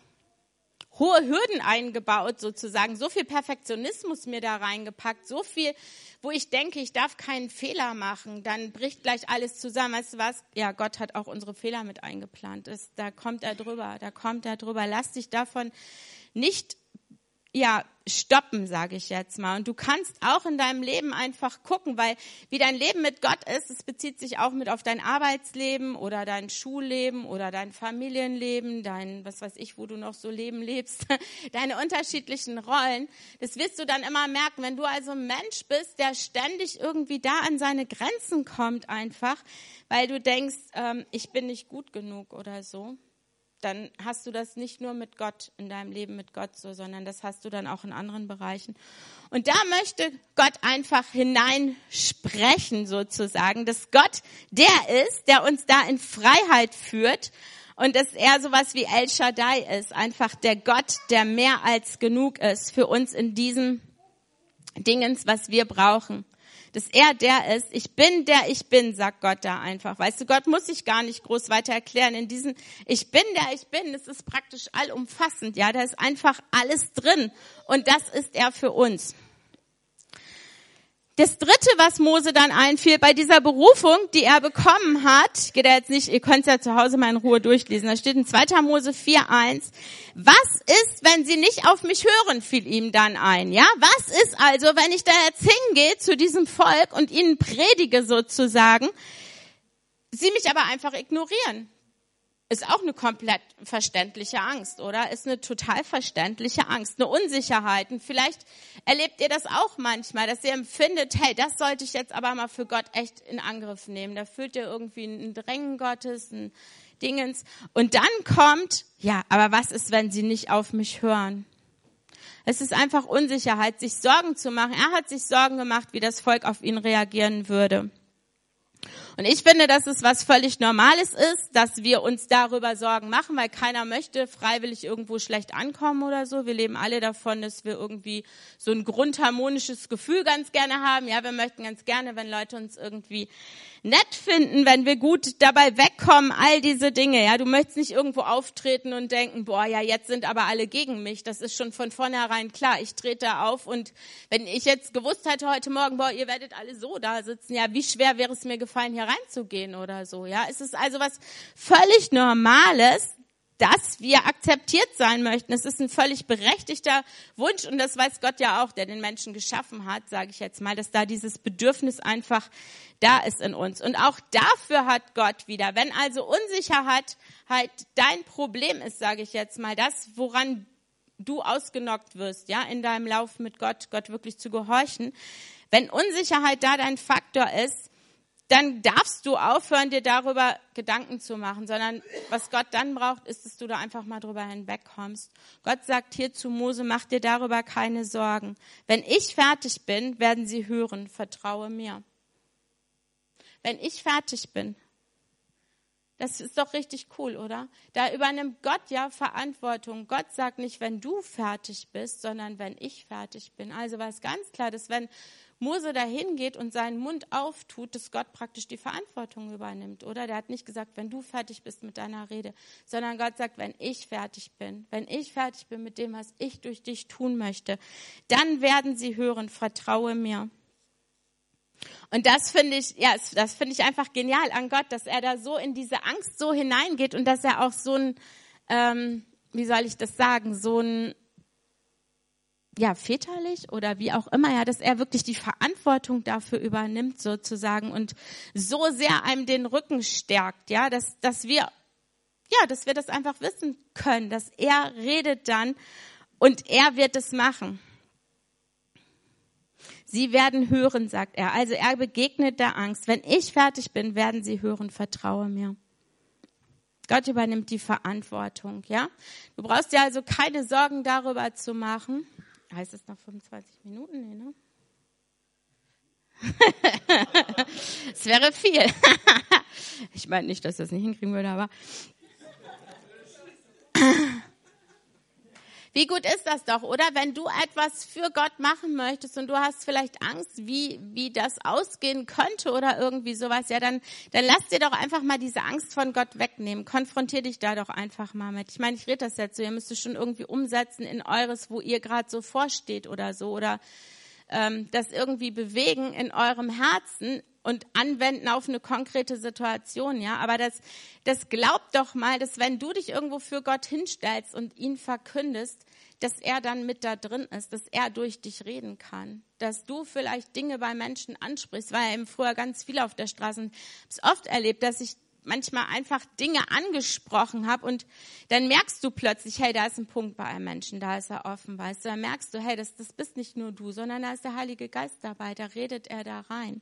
hohe 0.97 1.21
Hürden 1.21 1.61
eingebaut, 1.61 2.39
sozusagen, 2.39 2.95
so 2.95 3.09
viel 3.09 3.25
Perfektionismus 3.25 4.25
mir 4.25 4.41
da 4.41 4.55
reingepackt, 4.55 5.27
so 5.27 5.43
viel 5.43 5.73
wo 6.25 6.31
ich 6.31 6.49
denke, 6.49 6.79
ich 6.79 6.91
darf 6.91 7.17
keinen 7.17 7.51
Fehler 7.51 7.93
machen, 7.93 8.41
dann 8.41 8.71
bricht 8.71 9.03
gleich 9.03 9.29
alles 9.29 9.59
zusammen. 9.59 9.93
Weißt 9.93 10.15
du 10.15 10.17
was? 10.17 10.43
Ja, 10.55 10.71
Gott 10.71 10.99
hat 10.99 11.13
auch 11.13 11.27
unsere 11.27 11.53
Fehler 11.53 11.83
mit 11.83 12.03
eingeplant. 12.03 12.65
Das, 12.65 12.89
da 12.95 13.11
kommt 13.11 13.43
er 13.43 13.53
drüber, 13.53 13.97
da 13.99 14.09
kommt 14.09 14.47
er 14.47 14.57
drüber. 14.57 14.87
Lass 14.87 15.11
dich 15.11 15.29
davon 15.29 15.71
nicht 16.33 16.77
ja, 17.55 17.85
stoppen, 18.05 18.67
sage 18.67 18.97
ich 18.97 19.07
jetzt 19.07 19.39
mal. 19.39 19.55
Und 19.55 19.69
du 19.69 19.73
kannst 19.73 20.17
auch 20.21 20.45
in 20.45 20.57
deinem 20.57 20.83
Leben 20.83 21.13
einfach 21.13 21.63
gucken, 21.63 21.97
weil 21.97 22.17
wie 22.49 22.57
dein 22.57 22.75
Leben 22.75 23.01
mit 23.01 23.21
Gott 23.21 23.47
ist, 23.49 23.71
es 23.71 23.81
bezieht 23.81 24.19
sich 24.19 24.39
auch 24.39 24.51
mit 24.51 24.67
auf 24.67 24.83
dein 24.83 24.99
Arbeitsleben 24.99 25.95
oder 25.95 26.25
dein 26.25 26.49
Schulleben 26.49 27.23
oder 27.23 27.51
dein 27.51 27.71
Familienleben, 27.71 28.83
dein, 28.83 29.23
was 29.23 29.39
weiß 29.39 29.53
ich, 29.55 29.77
wo 29.77 29.85
du 29.85 29.95
noch 29.95 30.13
so 30.13 30.29
Leben 30.29 30.61
lebst, 30.61 31.05
deine 31.53 31.81
unterschiedlichen 31.81 32.57
Rollen. 32.57 33.07
Das 33.39 33.55
wirst 33.55 33.79
du 33.79 33.85
dann 33.85 34.03
immer 34.03 34.27
merken. 34.27 34.61
Wenn 34.61 34.75
du 34.75 34.83
also 34.83 35.11
ein 35.11 35.25
Mensch 35.25 35.65
bist, 35.69 35.97
der 35.97 36.13
ständig 36.13 36.81
irgendwie 36.81 37.19
da 37.19 37.39
an 37.47 37.57
seine 37.57 37.85
Grenzen 37.85 38.43
kommt 38.43 38.89
einfach, 38.89 39.37
weil 39.87 40.07
du 40.07 40.19
denkst, 40.19 40.57
ähm, 40.73 41.05
ich 41.11 41.29
bin 41.29 41.47
nicht 41.47 41.69
gut 41.69 41.93
genug 41.93 42.33
oder 42.33 42.63
so, 42.63 42.97
dann 43.61 43.89
hast 44.03 44.25
du 44.25 44.31
das 44.31 44.55
nicht 44.55 44.81
nur 44.81 44.93
mit 44.93 45.17
Gott 45.17 45.51
in 45.57 45.69
deinem 45.69 45.91
Leben 45.91 46.15
mit 46.15 46.33
Gott 46.33 46.55
so, 46.55 46.73
sondern 46.73 47.05
das 47.05 47.23
hast 47.23 47.45
du 47.45 47.49
dann 47.49 47.67
auch 47.67 47.83
in 47.83 47.93
anderen 47.93 48.27
Bereichen. 48.27 48.75
Und 49.29 49.47
da 49.47 49.55
möchte 49.69 50.11
Gott 50.35 50.53
einfach 50.61 51.05
hineinsprechen 51.11 52.85
sozusagen, 52.85 53.65
dass 53.65 53.91
Gott 53.91 54.21
der 54.51 55.05
ist, 55.07 55.27
der 55.27 55.43
uns 55.43 55.65
da 55.65 55.81
in 55.87 55.97
Freiheit 55.97 56.75
führt 56.75 57.31
und 57.75 57.95
dass 57.95 58.13
er 58.13 58.39
sowas 58.41 58.73
wie 58.73 58.83
El 58.83 59.09
Shaddai 59.09 59.59
ist, 59.79 59.93
einfach 59.93 60.35
der 60.35 60.55
Gott, 60.55 60.97
der 61.09 61.25
mehr 61.25 61.63
als 61.63 61.99
genug 61.99 62.39
ist 62.39 62.71
für 62.71 62.87
uns 62.87 63.13
in 63.13 63.35
diesen 63.35 63.81
Dingens, 64.77 65.25
was 65.25 65.49
wir 65.49 65.65
brauchen 65.65 66.25
dass 66.75 66.87
er 66.87 67.13
der 67.13 67.55
ist. 67.55 67.67
Ich 67.71 67.91
bin 67.91 68.25
der 68.25 68.49
ich 68.49 68.67
bin, 68.67 68.93
sagt 68.93 69.21
Gott 69.21 69.39
da 69.41 69.61
einfach. 69.61 69.97
Weißt 69.97 70.19
du, 70.19 70.25
Gott 70.25 70.45
muss 70.45 70.65
sich 70.65 70.83
gar 70.83 71.03
nicht 71.03 71.23
groß 71.23 71.49
weiter 71.49 71.73
erklären. 71.73 72.15
In 72.15 72.27
diesen 72.27 72.55
Ich 72.85 73.11
bin 73.11 73.23
der 73.35 73.53
ich 73.53 73.67
bin, 73.67 73.93
das 73.93 74.07
ist 74.07 74.25
praktisch 74.25 74.67
allumfassend. 74.73 75.55
Ja, 75.55 75.71
da 75.71 75.81
ist 75.81 75.97
einfach 75.97 76.39
alles 76.51 76.91
drin. 76.91 77.31
Und 77.67 77.87
das 77.87 78.09
ist 78.09 78.35
er 78.35 78.51
für 78.51 78.71
uns. 78.71 79.15
Das 81.17 81.37
dritte, 81.37 81.69
was 81.77 81.99
Mose 81.99 82.33
dann 82.33 82.51
einfiel, 82.51 82.99
bei 82.99 83.13
dieser 83.13 83.39
Berufung, 83.39 83.97
die 84.13 84.23
er 84.23 84.41
bekommen 84.41 85.05
hat, 85.05 85.53
gehe 85.53 85.63
da 85.63 85.73
jetzt 85.73 85.89
nicht, 85.89 86.09
ihr 86.09 86.19
könnt 86.19 86.41
es 86.41 86.47
ja 86.47 86.59
zu 86.59 86.75
Hause 86.75 86.97
mal 86.97 87.09
in 87.09 87.15
Ruhe 87.15 87.39
durchlesen, 87.39 87.87
da 87.87 87.95
steht 87.95 88.17
in 88.17 88.25
2. 88.25 88.61
Mose 88.61 88.91
4.1, 88.91 89.71
was 90.15 90.61
ist, 90.65 91.03
wenn 91.03 91.23
sie 91.23 91.37
nicht 91.37 91.69
auf 91.69 91.83
mich 91.83 92.03
hören, 92.03 92.41
fiel 92.41 92.67
ihm 92.67 92.91
dann 92.91 93.15
ein, 93.15 93.53
ja? 93.53 93.65
Was 93.77 94.07
ist 94.23 94.35
also, 94.37 94.67
wenn 94.75 94.91
ich 94.91 95.05
da 95.05 95.13
jetzt 95.25 95.39
hingehe 95.39 95.97
zu 95.99 96.17
diesem 96.17 96.47
Volk 96.47 96.91
und 96.91 97.11
ihnen 97.11 97.37
predige 97.37 98.03
sozusagen, 98.03 98.89
sie 100.11 100.31
mich 100.31 100.49
aber 100.49 100.65
einfach 100.65 100.93
ignorieren? 100.93 101.69
Ist 102.47 102.67
auch 102.67 102.81
eine 102.81 102.93
komplett 102.93 103.41
verständliche 103.63 104.39
Angst, 104.39 104.79
oder? 104.79 105.11
Ist 105.11 105.25
eine 105.25 105.41
total 105.41 105.83
verständliche 105.83 106.67
Angst, 106.67 106.99
eine 106.99 107.07
Unsicherheit. 107.07 107.89
Und 107.89 108.03
vielleicht 108.03 108.45
erlebt 108.85 109.19
ihr 109.19 109.29
das 109.29 109.45
auch 109.47 109.77
manchmal, 109.77 110.27
dass 110.27 110.43
ihr 110.43 110.53
empfindet, 110.53 111.15
hey, 111.19 111.33
das 111.33 111.57
sollte 111.57 111.83
ich 111.83 111.93
jetzt 111.93 112.13
aber 112.13 112.35
mal 112.35 112.47
für 112.47 112.67
Gott 112.67 112.85
echt 112.93 113.19
in 113.21 113.39
Angriff 113.39 113.87
nehmen. 113.87 114.15
Da 114.15 114.25
fühlt 114.25 114.55
ihr 114.55 114.63
irgendwie 114.63 115.05
ein 115.05 115.33
Drängen 115.33 115.77
Gottes, 115.79 116.31
ein 116.31 116.51
Dingens. 117.01 117.45
Und 117.73 117.95
dann 117.95 118.03
kommt, 118.23 118.85
ja, 118.99 119.23
aber 119.29 119.51
was 119.51 119.71
ist, 119.71 119.91
wenn 119.91 120.11
sie 120.11 120.23
nicht 120.23 120.51
auf 120.51 120.71
mich 120.71 121.01
hören? 121.01 121.45
Es 122.45 122.61
ist 122.61 122.73
einfach 122.73 123.05
Unsicherheit, 123.05 123.79
sich 123.79 123.95
Sorgen 123.95 124.35
zu 124.35 124.51
machen. 124.51 124.73
Er 124.73 124.91
hat 124.91 125.09
sich 125.09 125.25
Sorgen 125.25 125.57
gemacht, 125.57 125.89
wie 125.93 125.99
das 125.99 126.21
Volk 126.21 126.45
auf 126.45 126.61
ihn 126.61 126.77
reagieren 126.77 127.49
würde. 127.49 127.89
Und 129.17 129.23
ich 129.23 129.43
finde, 129.43 129.67
dass 129.67 129.87
es 129.87 130.03
was 130.03 130.23
völlig 130.23 130.59
Normales 130.59 131.13
ist, 131.13 131.49
dass 131.53 131.77
wir 131.77 132.01
uns 132.01 132.27
darüber 132.27 132.75
Sorgen 132.75 133.09
machen, 133.09 133.37
weil 133.37 133.47
keiner 133.47 133.85
möchte 133.85 134.27
freiwillig 134.27 134.83
irgendwo 134.83 135.19
schlecht 135.19 135.53
ankommen 135.53 136.03
oder 136.03 136.25
so. 136.25 136.45
Wir 136.45 136.53
leben 136.53 136.75
alle 136.75 136.99
davon, 136.99 137.41
dass 137.41 137.63
wir 137.63 137.73
irgendwie 137.73 138.25
so 138.57 138.71
ein 138.71 138.83
grundharmonisches 138.83 139.87
Gefühl 139.87 140.25
ganz 140.25 140.51
gerne 140.51 140.81
haben. 140.81 141.07
Ja, 141.07 141.23
wir 141.23 141.31
möchten 141.31 141.63
ganz 141.63 141.85
gerne, 141.85 142.17
wenn 142.17 142.29
Leute 142.29 142.57
uns 142.57 142.75
irgendwie 142.75 143.29
nett 143.83 144.15
finden, 144.15 144.65
wenn 144.65 144.85
wir 144.85 144.95
gut 144.95 145.41
dabei 145.43 145.77
wegkommen, 145.77 146.31
all 146.31 146.59
diese 146.59 146.91
Dinge. 146.91 147.23
Ja, 147.23 147.37
du 147.37 147.45
möchtest 147.45 147.77
nicht 147.77 147.91
irgendwo 147.91 148.21
auftreten 148.21 148.93
und 148.93 149.11
denken, 149.11 149.45
boah, 149.45 149.65
ja, 149.65 149.79
jetzt 149.79 150.07
sind 150.07 150.27
aber 150.27 150.45
alle 150.45 150.65
gegen 150.65 151.03
mich. 151.03 151.23
Das 151.23 151.39
ist 151.39 151.55
schon 151.55 151.71
von 151.71 151.91
vornherein 151.91 152.51
klar. 152.51 152.81
Ich 152.81 152.95
trete 152.95 153.27
da 153.27 153.45
auf 153.45 153.67
und 153.67 153.93
wenn 154.29 154.47
ich 154.47 154.65
jetzt 154.65 154.93
gewusst 154.93 155.29
hätte 155.29 155.47
heute 155.47 155.69
Morgen, 155.69 155.97
boah, 155.97 156.11
ihr 156.11 156.27
werdet 156.27 156.57
alle 156.57 156.75
so 156.75 156.97
da 156.97 157.21
sitzen, 157.21 157.53
ja, 157.53 157.65
wie 157.69 157.83
schwer 157.83 158.17
wäre 158.17 158.33
es 158.33 158.43
mir 158.43 158.57
gefallen, 158.57 158.93
hier 158.93 159.04
reinzugehen 159.07 159.75
oder 159.75 160.05
so. 160.05 160.25
Ja, 160.25 160.45
es 160.49 160.61
ist 160.61 160.75
also 160.75 160.99
was 160.99 161.19
völlig 161.55 162.11
Normales, 162.11 163.15
dass 163.57 164.01
wir 164.01 164.25
akzeptiert 164.25 164.89
sein 164.97 165.23
möchten. 165.23 165.53
Es 165.53 165.65
ist 165.65 165.79
ein 165.79 165.87
völlig 165.87 166.25
berechtigter 166.25 167.03
Wunsch 167.37 167.65
und 167.65 167.77
das 167.77 167.95
weiß 167.95 168.19
Gott 168.19 168.39
ja 168.39 168.63
auch, 168.63 168.71
der 168.71 168.85
den 168.85 168.99
Menschen 168.99 169.33
geschaffen 169.33 169.85
hat, 169.85 170.09
sage 170.09 170.31
ich 170.31 170.39
jetzt 170.39 170.59
mal, 170.59 170.75
dass 170.75 170.91
da 170.91 171.05
dieses 171.05 171.37
Bedürfnis 171.37 171.99
einfach 171.99 172.49
da 172.99 173.19
ist 173.19 173.41
in 173.41 173.53
uns. 173.53 173.81
Und 173.81 173.95
auch 173.95 174.19
dafür 174.31 174.85
hat 174.85 175.15
Gott 175.15 175.47
wieder, 175.47 175.75
wenn 175.75 175.91
also 175.93 176.25
Unsicherheit 176.25 177.17
halt 177.47 177.71
dein 177.95 178.23
Problem 178.25 178.81
ist, 178.81 178.99
sage 178.99 179.21
ich 179.21 179.31
jetzt 179.31 179.57
mal, 179.57 179.75
das, 179.75 180.09
woran 180.15 180.65
du 181.17 181.41
ausgenockt 181.41 182.17
wirst, 182.17 182.49
ja, 182.49 182.63
in 182.63 182.81
deinem 182.81 183.07
Lauf 183.07 183.39
mit 183.39 183.57
Gott, 183.57 183.89
Gott 183.89 184.09
wirklich 184.09 184.37
zu 184.37 184.49
gehorchen. 184.49 185.13
Wenn 185.71 185.89
Unsicherheit 185.89 186.61
da 186.61 186.75
dein 186.75 186.97
Faktor 186.97 187.49
ist, 187.51 187.89
dann 188.47 188.81
darfst 188.83 189.25
du 189.25 189.37
aufhören, 189.37 189.89
dir 189.89 190.01
darüber 190.01 190.59
Gedanken 190.75 191.19
zu 191.19 191.37
machen, 191.37 191.65
sondern 191.65 192.03
was 192.29 192.51
Gott 192.51 192.67
dann 192.71 192.93
braucht, 192.93 193.27
ist, 193.27 193.45
dass 193.45 193.57
du 193.57 193.65
da 193.65 193.77
einfach 193.77 194.03
mal 194.03 194.19
drüber 194.19 194.45
hinwegkommst. 194.45 195.31
Gott 195.63 195.83
sagt 195.85 196.13
hier 196.13 196.31
zu 196.31 196.49
Mose, 196.49 196.83
mach 196.83 197.05
dir 197.05 197.19
darüber 197.19 197.63
keine 197.63 198.05
Sorgen. 198.05 198.55
Wenn 198.85 199.01
ich 199.03 199.33
fertig 199.33 199.85
bin, 199.85 200.19
werden 200.19 200.45
sie 200.45 200.67
hören, 200.67 201.07
vertraue 201.07 201.69
mir. 201.69 202.03
Wenn 203.63 203.79
ich 203.79 204.03
fertig 204.03 204.53
bin, 204.53 204.75
das 206.17 206.39
ist 206.39 206.57
doch 206.57 206.73
richtig 206.73 207.07
cool, 207.17 207.35
oder? 207.35 207.67
Da 207.91 208.13
übernimmt 208.13 208.61
Gott 208.61 208.89
ja 208.89 209.09
Verantwortung. 209.09 210.07
Gott 210.07 210.31
sagt 210.31 210.59
nicht, 210.59 210.79
wenn 210.79 211.01
du 211.01 211.21
fertig 211.21 211.89
bist, 211.91 212.21
sondern 212.21 212.57
wenn 212.57 212.77
ich 212.79 213.05
fertig 213.05 213.51
bin. 213.53 213.73
Also 213.73 213.99
war 213.99 214.07
es 214.07 214.21
ganz 214.21 214.51
klar, 214.53 214.71
dass 214.71 214.87
wenn 214.87 215.09
Mose 215.59 215.93
dahin 215.93 216.35
geht 216.35 216.57
und 216.57 216.73
seinen 216.73 216.97
Mund 216.97 217.27
auftut, 217.31 217.95
dass 217.95 218.11
Gott 218.11 218.33
praktisch 218.33 218.67
die 218.67 218.77
Verantwortung 218.77 219.53
übernimmt, 219.53 220.03
oder? 220.03 220.27
Der 220.27 220.35
hat 220.35 220.49
nicht 220.49 220.65
gesagt, 220.65 220.97
wenn 220.97 221.09
du 221.09 221.21
fertig 221.21 221.63
bist 221.63 221.81
mit 221.81 221.97
deiner 221.97 222.29
Rede, 222.29 222.53
sondern 222.85 223.17
Gott 223.17 223.37
sagt, 223.37 223.57
wenn 223.57 223.73
ich 223.79 224.07
fertig 224.07 224.51
bin, 224.57 224.85
wenn 224.91 225.07
ich 225.07 225.31
fertig 225.31 225.67
bin 225.67 225.81
mit 225.81 225.97
dem, 225.97 226.13
was 226.13 226.33
ich 226.39 226.59
durch 226.59 226.83
dich 226.83 227.07
tun 227.07 227.37
möchte, 227.37 227.79
dann 228.27 228.61
werden 228.61 228.97
sie 228.97 229.15
hören, 229.15 229.47
vertraue 229.47 230.13
mir. 230.13 230.49
Und 232.11 232.25
das 232.25 232.51
finde 232.51 232.77
ich, 232.77 232.95
ja, 232.97 233.15
das 233.33 233.53
finde 233.53 233.73
ich 233.73 233.83
einfach 233.83 234.11
genial 234.13 234.51
an 234.51 234.69
Gott, 234.69 234.85
dass 234.89 235.05
er 235.05 235.21
da 235.21 235.37
so 235.37 235.57
in 235.57 235.73
diese 235.73 236.03
Angst 236.03 236.37
so 236.37 236.53
hineingeht 236.53 237.15
und 237.15 237.25
dass 237.25 237.43
er 237.43 237.65
auch 237.65 237.71
so 237.71 237.95
ein, 237.95 238.15
ähm, 238.69 239.25
wie 239.51 239.65
soll 239.65 239.85
ich 239.85 239.97
das 239.97 240.15
sagen, 240.15 240.55
so 240.55 240.79
ein, 240.79 241.15
ja, 242.77 242.93
väterlich 242.95 243.71
oder 243.71 243.99
wie 243.99 244.11
auch 244.11 244.27
immer, 244.27 244.51
ja, 244.51 244.65
dass 244.65 244.81
er 244.81 244.99
wirklich 244.99 245.23
die 245.23 245.35
Verantwortung 245.35 246.23
dafür 246.23 246.59
übernimmt 246.59 247.21
sozusagen 247.21 247.91
und 247.91 248.13
so 248.53 248.89
sehr 248.91 249.23
einem 249.23 249.45
den 249.45 249.65
Rücken 249.65 250.03
stärkt, 250.03 250.69
ja, 250.69 250.89
dass, 250.89 251.19
dass 251.21 251.45
wir, 251.45 251.69
ja, 252.51 252.67
dass 252.67 252.85
wir 252.85 252.93
das 252.93 253.09
einfach 253.09 253.39
wissen 253.39 253.77
können, 253.93 254.29
dass 254.29 254.49
er 254.57 254.93
redet 254.95 255.47
dann 255.47 255.75
und 256.37 256.69
er 256.69 256.95
wird 256.95 257.15
es 257.15 257.31
machen. 257.31 257.79
Sie 260.05 260.31
werden 260.31 260.69
hören, 260.69 261.09
sagt 261.09 261.35
er. 261.35 261.53
Also 261.53 261.73
er 261.73 261.97
begegnet 261.97 262.59
der 262.59 262.77
Angst. 262.77 263.07
Wenn 263.07 263.21
ich 263.25 263.51
fertig 263.51 263.91
bin, 263.91 264.15
werden 264.15 264.43
sie 264.43 264.61
hören, 264.61 264.89
vertraue 264.89 265.49
mir. 265.49 265.75
Gott 267.07 267.27
übernimmt 267.27 267.69
die 267.69 267.79
Verantwortung, 267.79 268.83
ja? 268.87 269.09
Du 269.55 269.63
brauchst 269.63 269.91
dir 269.91 270.01
also 270.01 270.21
keine 270.21 270.63
Sorgen 270.63 271.03
darüber 271.03 271.53
zu 271.53 271.73
machen. 271.73 272.25
Heißt 272.75 272.93
es 272.93 273.07
noch 273.07 273.17
25 273.19 273.85
Minuten? 273.85 274.19
Nee, 274.19 274.35
ne? 274.35 274.53
Es 278.11 278.25
wäre 278.25 278.51
viel. 278.51 278.81
ich 280.13 280.27
meine 280.27 280.45
nicht, 280.47 280.65
dass 280.65 280.73
ich 280.73 280.79
das 280.79 280.91
nicht 280.91 281.03
hinkriegen 281.03 281.33
würde, 281.33 281.47
aber 281.47 281.69
Wie 285.95 286.07
gut 286.07 286.25
ist 286.25 286.45
das 286.45 286.65
doch, 286.65 286.83
oder? 286.83 287.05
Wenn 287.13 287.33
du 287.33 287.45
etwas 287.63 288.03
für 288.03 288.29
Gott 288.33 288.59
machen 288.59 288.97
möchtest 288.97 289.37
und 289.37 289.47
du 289.47 289.53
hast 289.57 289.85
vielleicht 289.85 290.21
Angst, 290.21 290.67
wie, 290.67 290.99
wie 291.13 291.31
das 291.31 291.55
ausgehen 291.63 292.25
könnte 292.25 292.73
oder 292.73 292.99
irgendwie 292.99 293.33
sowas, 293.33 293.69
ja, 293.69 293.79
dann, 293.79 294.01
dann 294.33 294.43
lass 294.43 294.67
dir 294.67 294.79
doch 294.79 294.91
einfach 294.91 295.21
mal 295.21 295.39
diese 295.39 295.61
Angst 295.61 295.93
von 295.93 296.11
Gott 296.11 296.37
wegnehmen. 296.37 296.83
Konfrontier 296.83 297.41
dich 297.41 297.59
da 297.59 297.75
doch 297.75 297.87
einfach 297.87 298.33
mal 298.33 298.51
mit. 298.51 298.71
Ich 298.71 298.79
meine, 298.79 298.97
ich 298.97 299.07
rede 299.07 299.19
das 299.19 299.37
jetzt 299.37 299.55
so, 299.55 299.63
ihr 299.63 299.71
müsst 299.71 299.89
es 299.89 300.01
schon 300.01 300.15
irgendwie 300.15 300.43
umsetzen 300.43 301.03
in 301.03 301.21
eures, 301.21 301.69
wo 301.71 301.79
ihr 301.79 302.01
gerade 302.01 302.29
so 302.29 302.41
vorsteht 302.41 303.07
oder 303.07 303.33
so, 303.33 303.51
oder 303.51 303.79
ähm, 304.49 304.89
das 304.91 305.13
irgendwie 305.13 305.51
bewegen 305.51 306.11
in 306.11 306.33
eurem 306.33 306.69
Herzen 306.69 307.41
und 307.65 307.87
anwenden 307.93 308.47
auf 308.47 308.69
eine 308.69 308.79
konkrete 308.79 309.37
Situation, 309.37 310.21
ja. 310.21 310.37
Aber 310.37 310.59
das, 310.59 310.79
das 311.23 311.49
glaubt 311.49 311.95
doch 311.95 312.13
mal, 312.13 312.37
dass 312.37 312.59
wenn 312.59 312.77
du 312.77 312.93
dich 312.93 313.09
irgendwo 313.09 313.39
für 313.39 313.63
Gott 313.63 313.87
hinstellst 313.87 314.53
und 314.53 314.77
ihn 314.77 314.97
verkündest, 314.97 315.83
dass 316.19 316.39
er 316.39 316.61
dann 316.61 316.85
mit 316.85 317.03
da 317.03 317.15
drin 317.15 317.47
ist, 317.49 317.73
dass 317.73 317.87
er 317.87 318.11
durch 318.11 318.39
dich 318.39 318.65
reden 318.65 318.99
kann, 318.99 319.41
dass 319.57 319.83
du 319.83 320.05
vielleicht 320.05 320.55
Dinge 320.55 320.77
bei 320.77 320.93
Menschen 320.93 321.35
ansprichst, 321.41 321.91
weil 321.91 322.13
eben 322.13 322.27
früher 322.27 322.53
ganz 322.53 322.83
viel 322.83 322.99
auf 322.99 323.15
der 323.15 323.25
Straße, 323.25 323.61
habe 323.61 323.71
oft 324.31 324.45
erlebt, 324.45 324.83
dass 324.83 325.01
ich 325.01 325.15
manchmal 325.43 325.87
einfach 325.87 326.23
Dinge 326.39 326.59
angesprochen 326.69 327.65
habe 327.65 327.87
und 327.87 328.05
dann 328.49 328.67
merkst 328.67 329.03
du 329.03 329.09
plötzlich, 329.09 329.59
hey, 329.59 329.73
da 329.73 329.87
ist 329.87 329.97
ein 329.97 330.05
Punkt 330.05 330.37
bei 330.37 330.45
einem 330.45 330.65
Menschen, 330.65 330.99
da 330.99 331.17
ist 331.17 331.31
er 331.31 331.45
offen, 331.45 331.79
weißt 331.79 332.05
du, 332.05 332.09
dann 332.09 332.21
merkst 332.21 332.53
du, 332.53 332.59
hey, 332.59 332.75
das, 332.75 332.95
das 332.95 333.11
bist 333.11 333.37
nicht 333.37 333.57
nur 333.57 333.71
du, 333.71 333.91
sondern 333.91 334.21
da 334.21 334.33
ist 334.33 334.43
der 334.43 334.55
Heilige 334.55 334.87
Geist 334.87 335.17
dabei, 335.21 335.55
da 335.55 335.65
redet 335.65 336.07
er 336.07 336.23
da 336.23 336.41
rein. 336.41 336.81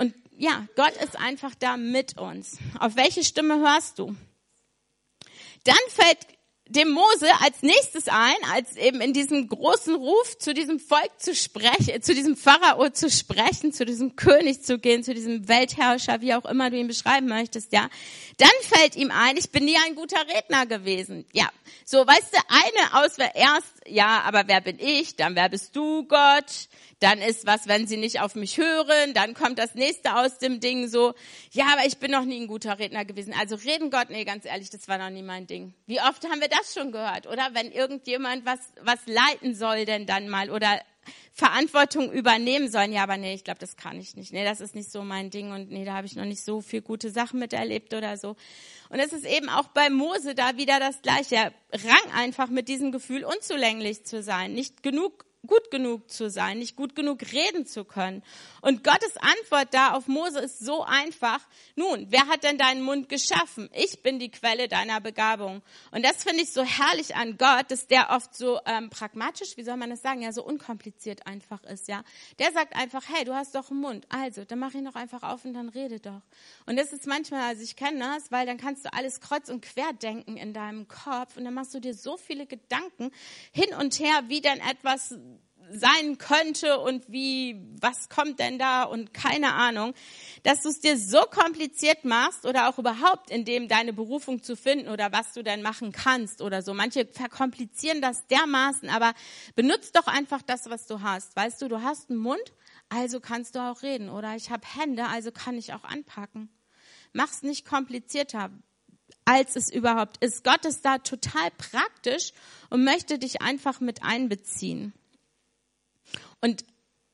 Und 0.00 0.14
ja, 0.38 0.66
Gott 0.76 0.94
ist 1.04 1.18
einfach 1.18 1.54
da 1.54 1.76
mit 1.76 2.18
uns. 2.18 2.56
Auf 2.78 2.96
welche 2.96 3.22
Stimme 3.22 3.60
hörst 3.60 3.98
du? 3.98 4.16
Dann 5.64 5.76
fällt 5.90 6.16
dem 6.70 6.90
Mose 6.92 7.28
als 7.40 7.62
nächstes 7.62 8.08
ein, 8.08 8.36
als 8.54 8.76
eben 8.76 9.00
in 9.00 9.12
diesem 9.12 9.48
großen 9.48 9.94
Ruf 9.94 10.38
zu 10.38 10.54
diesem 10.54 10.78
Volk 10.78 11.10
zu 11.18 11.34
sprechen, 11.34 12.00
zu 12.00 12.14
diesem 12.14 12.36
Pharao 12.36 12.88
zu 12.90 13.10
sprechen, 13.10 13.72
zu 13.72 13.84
diesem 13.84 14.16
König 14.16 14.62
zu 14.62 14.78
gehen, 14.78 15.02
zu 15.02 15.12
diesem 15.12 15.48
Weltherrscher, 15.48 16.20
wie 16.20 16.32
auch 16.32 16.44
immer 16.44 16.70
du 16.70 16.78
ihn 16.78 16.86
beschreiben 16.86 17.26
möchtest, 17.26 17.72
ja. 17.72 17.90
Dann 18.38 18.48
fällt 18.62 18.96
ihm 18.96 19.10
ein, 19.10 19.36
ich 19.36 19.50
bin 19.50 19.64
nie 19.64 19.76
ein 19.84 19.96
guter 19.96 20.24
Redner 20.28 20.64
gewesen. 20.64 21.26
Ja. 21.32 21.50
So, 21.84 22.06
weißt 22.06 22.32
du, 22.32 22.38
eine 22.48 23.04
Auswahl 23.04 23.32
erst, 23.34 23.79
ja, 23.90 24.22
aber 24.22 24.44
wer 24.46 24.60
bin 24.60 24.78
ich? 24.78 25.16
Dann 25.16 25.36
wer 25.36 25.48
bist 25.48 25.76
du, 25.76 26.04
Gott? 26.06 26.68
Dann 27.00 27.20
ist 27.20 27.46
was, 27.46 27.66
wenn 27.66 27.86
sie 27.86 27.96
nicht 27.96 28.20
auf 28.20 28.34
mich 28.34 28.58
hören. 28.58 29.14
Dann 29.14 29.34
kommt 29.34 29.58
das 29.58 29.74
nächste 29.74 30.16
aus 30.16 30.38
dem 30.38 30.60
Ding 30.60 30.88
so, 30.88 31.14
ja, 31.50 31.66
aber 31.72 31.86
ich 31.86 31.98
bin 31.98 32.10
noch 32.10 32.24
nie 32.24 32.40
ein 32.40 32.46
guter 32.46 32.78
Redner 32.78 33.04
gewesen. 33.04 33.34
Also 33.38 33.56
reden 33.56 33.90
Gott, 33.90 34.10
nee, 34.10 34.24
ganz 34.24 34.44
ehrlich, 34.44 34.70
das 34.70 34.88
war 34.88 34.98
noch 34.98 35.10
nie 35.10 35.22
mein 35.22 35.46
Ding. 35.46 35.74
Wie 35.86 36.00
oft 36.00 36.24
haben 36.24 36.40
wir 36.40 36.48
das 36.48 36.74
schon 36.74 36.92
gehört, 36.92 37.26
oder? 37.26 37.48
Wenn 37.52 37.72
irgendjemand 37.72 38.44
was, 38.44 38.60
was 38.82 38.98
leiten 39.06 39.54
soll 39.54 39.84
denn 39.84 40.06
dann 40.06 40.28
mal 40.28 40.50
oder 40.50 40.80
Verantwortung 41.32 42.12
übernehmen 42.12 42.70
sollen. 42.70 42.92
Ja, 42.92 43.02
aber 43.02 43.16
nee, 43.16 43.34
ich 43.34 43.44
glaube, 43.44 43.60
das 43.60 43.76
kann 43.76 43.98
ich 44.00 44.16
nicht. 44.16 44.32
Nee, 44.32 44.44
das 44.44 44.60
ist 44.60 44.74
nicht 44.74 44.90
so 44.90 45.02
mein 45.02 45.30
Ding 45.30 45.52
und 45.52 45.70
nee, 45.70 45.84
da 45.84 45.94
habe 45.94 46.06
ich 46.06 46.16
noch 46.16 46.24
nicht 46.24 46.44
so 46.44 46.60
viel 46.60 46.82
gute 46.82 47.10
Sachen 47.10 47.40
miterlebt 47.40 47.94
oder 47.94 48.16
so. 48.16 48.36
Und 48.88 48.98
es 48.98 49.12
ist 49.12 49.24
eben 49.24 49.48
auch 49.48 49.68
bei 49.68 49.90
Mose 49.90 50.34
da 50.34 50.56
wieder 50.56 50.78
das 50.80 51.00
Gleiche. 51.02 51.36
Er 51.36 51.52
rang 51.72 52.12
einfach 52.14 52.48
mit 52.48 52.68
diesem 52.68 52.92
Gefühl, 52.92 53.24
unzulänglich 53.24 54.04
zu 54.04 54.22
sein, 54.22 54.52
nicht 54.52 54.82
genug 54.82 55.24
gut 55.46 55.70
genug 55.70 56.10
zu 56.10 56.28
sein, 56.28 56.58
nicht 56.58 56.76
gut 56.76 56.94
genug 56.94 57.20
reden 57.32 57.66
zu 57.66 57.84
können. 57.84 58.22
Und 58.60 58.84
Gottes 58.84 59.16
Antwort 59.16 59.72
da 59.72 59.92
auf 59.92 60.06
Mose 60.06 60.40
ist 60.40 60.58
so 60.60 60.82
einfach. 60.84 61.40
Nun, 61.76 62.06
wer 62.10 62.26
hat 62.26 62.44
denn 62.44 62.58
deinen 62.58 62.82
Mund 62.82 63.08
geschaffen? 63.08 63.70
Ich 63.72 64.02
bin 64.02 64.18
die 64.18 64.30
Quelle 64.30 64.68
deiner 64.68 65.00
Begabung. 65.00 65.62
Und 65.92 66.04
das 66.04 66.22
finde 66.24 66.42
ich 66.42 66.52
so 66.52 66.62
herrlich 66.62 67.16
an 67.16 67.38
Gott, 67.38 67.70
dass 67.70 67.86
der 67.86 68.10
oft 68.10 68.34
so 68.34 68.60
ähm, 68.66 68.90
pragmatisch, 68.90 69.56
wie 69.56 69.62
soll 69.62 69.76
man 69.76 69.90
das 69.90 70.02
sagen, 70.02 70.22
ja, 70.22 70.32
so 70.32 70.44
unkompliziert 70.44 71.26
einfach 71.26 71.62
ist, 71.64 71.88
ja. 71.88 72.02
Der 72.38 72.52
sagt 72.52 72.76
einfach, 72.76 73.04
hey, 73.08 73.24
du 73.24 73.34
hast 73.34 73.54
doch 73.54 73.70
einen 73.70 73.80
Mund. 73.80 74.06
Also, 74.10 74.44
dann 74.44 74.58
mach 74.58 74.74
ihn 74.74 74.84
doch 74.84 74.94
einfach 74.94 75.22
auf 75.22 75.44
und 75.44 75.54
dann 75.54 75.68
rede 75.70 76.00
doch. 76.00 76.22
Und 76.66 76.76
das 76.76 76.92
ist 76.92 77.06
manchmal, 77.06 77.42
also 77.42 77.62
ich 77.62 77.76
kenne 77.76 78.00
das, 78.00 78.30
weil 78.30 78.46
dann 78.46 78.58
kannst 78.58 78.84
du 78.84 78.92
alles 78.92 79.20
kreuz 79.20 79.48
und 79.48 79.62
quer 79.62 79.92
denken 79.94 80.36
in 80.36 80.52
deinem 80.52 80.86
Kopf 80.86 81.36
und 81.36 81.44
dann 81.44 81.54
machst 81.54 81.74
du 81.74 81.80
dir 81.80 81.94
so 81.94 82.16
viele 82.16 82.46
Gedanken 82.46 83.10
hin 83.52 83.74
und 83.78 83.98
her, 83.98 84.24
wie 84.28 84.40
denn 84.40 84.60
etwas 84.60 85.14
sein 85.70 86.18
könnte 86.18 86.78
und 86.78 87.04
wie, 87.08 87.60
was 87.80 88.08
kommt 88.08 88.38
denn 88.38 88.58
da 88.58 88.82
und 88.82 89.14
keine 89.14 89.54
Ahnung, 89.54 89.94
dass 90.42 90.62
du 90.62 90.68
es 90.68 90.80
dir 90.80 90.98
so 90.98 91.20
kompliziert 91.22 92.04
machst 92.04 92.44
oder 92.44 92.68
auch 92.68 92.78
überhaupt 92.78 93.30
in 93.30 93.44
dem 93.44 93.68
deine 93.68 93.92
Berufung 93.92 94.42
zu 94.42 94.56
finden 94.56 94.88
oder 94.88 95.12
was 95.12 95.32
du 95.32 95.42
denn 95.42 95.62
machen 95.62 95.92
kannst 95.92 96.42
oder 96.42 96.62
so. 96.62 96.74
Manche 96.74 97.06
verkomplizieren 97.06 98.00
das 98.00 98.26
dermaßen, 98.26 98.88
aber 98.88 99.14
benutzt 99.54 99.96
doch 99.96 100.06
einfach 100.06 100.42
das, 100.42 100.68
was 100.68 100.86
du 100.86 101.02
hast. 101.02 101.36
Weißt 101.36 101.62
du, 101.62 101.68
du 101.68 101.82
hast 101.82 102.10
einen 102.10 102.18
Mund, 102.18 102.52
also 102.88 103.20
kannst 103.20 103.54
du 103.54 103.60
auch 103.60 103.82
reden 103.82 104.10
oder 104.10 104.34
ich 104.36 104.50
habe 104.50 104.66
Hände, 104.66 105.06
also 105.06 105.30
kann 105.30 105.56
ich 105.56 105.72
auch 105.72 105.84
anpacken. 105.84 106.48
Mach's 107.12 107.42
nicht 107.42 107.64
komplizierter 107.66 108.50
als 109.24 109.56
es 109.56 109.72
überhaupt 109.72 110.22
ist. 110.24 110.44
Gott 110.44 110.64
ist 110.64 110.84
da 110.84 110.98
total 110.98 111.50
praktisch 111.56 112.32
und 112.68 112.84
möchte 112.84 113.18
dich 113.18 113.42
einfach 113.42 113.80
mit 113.80 114.02
einbeziehen. 114.02 114.92
Und 116.40 116.64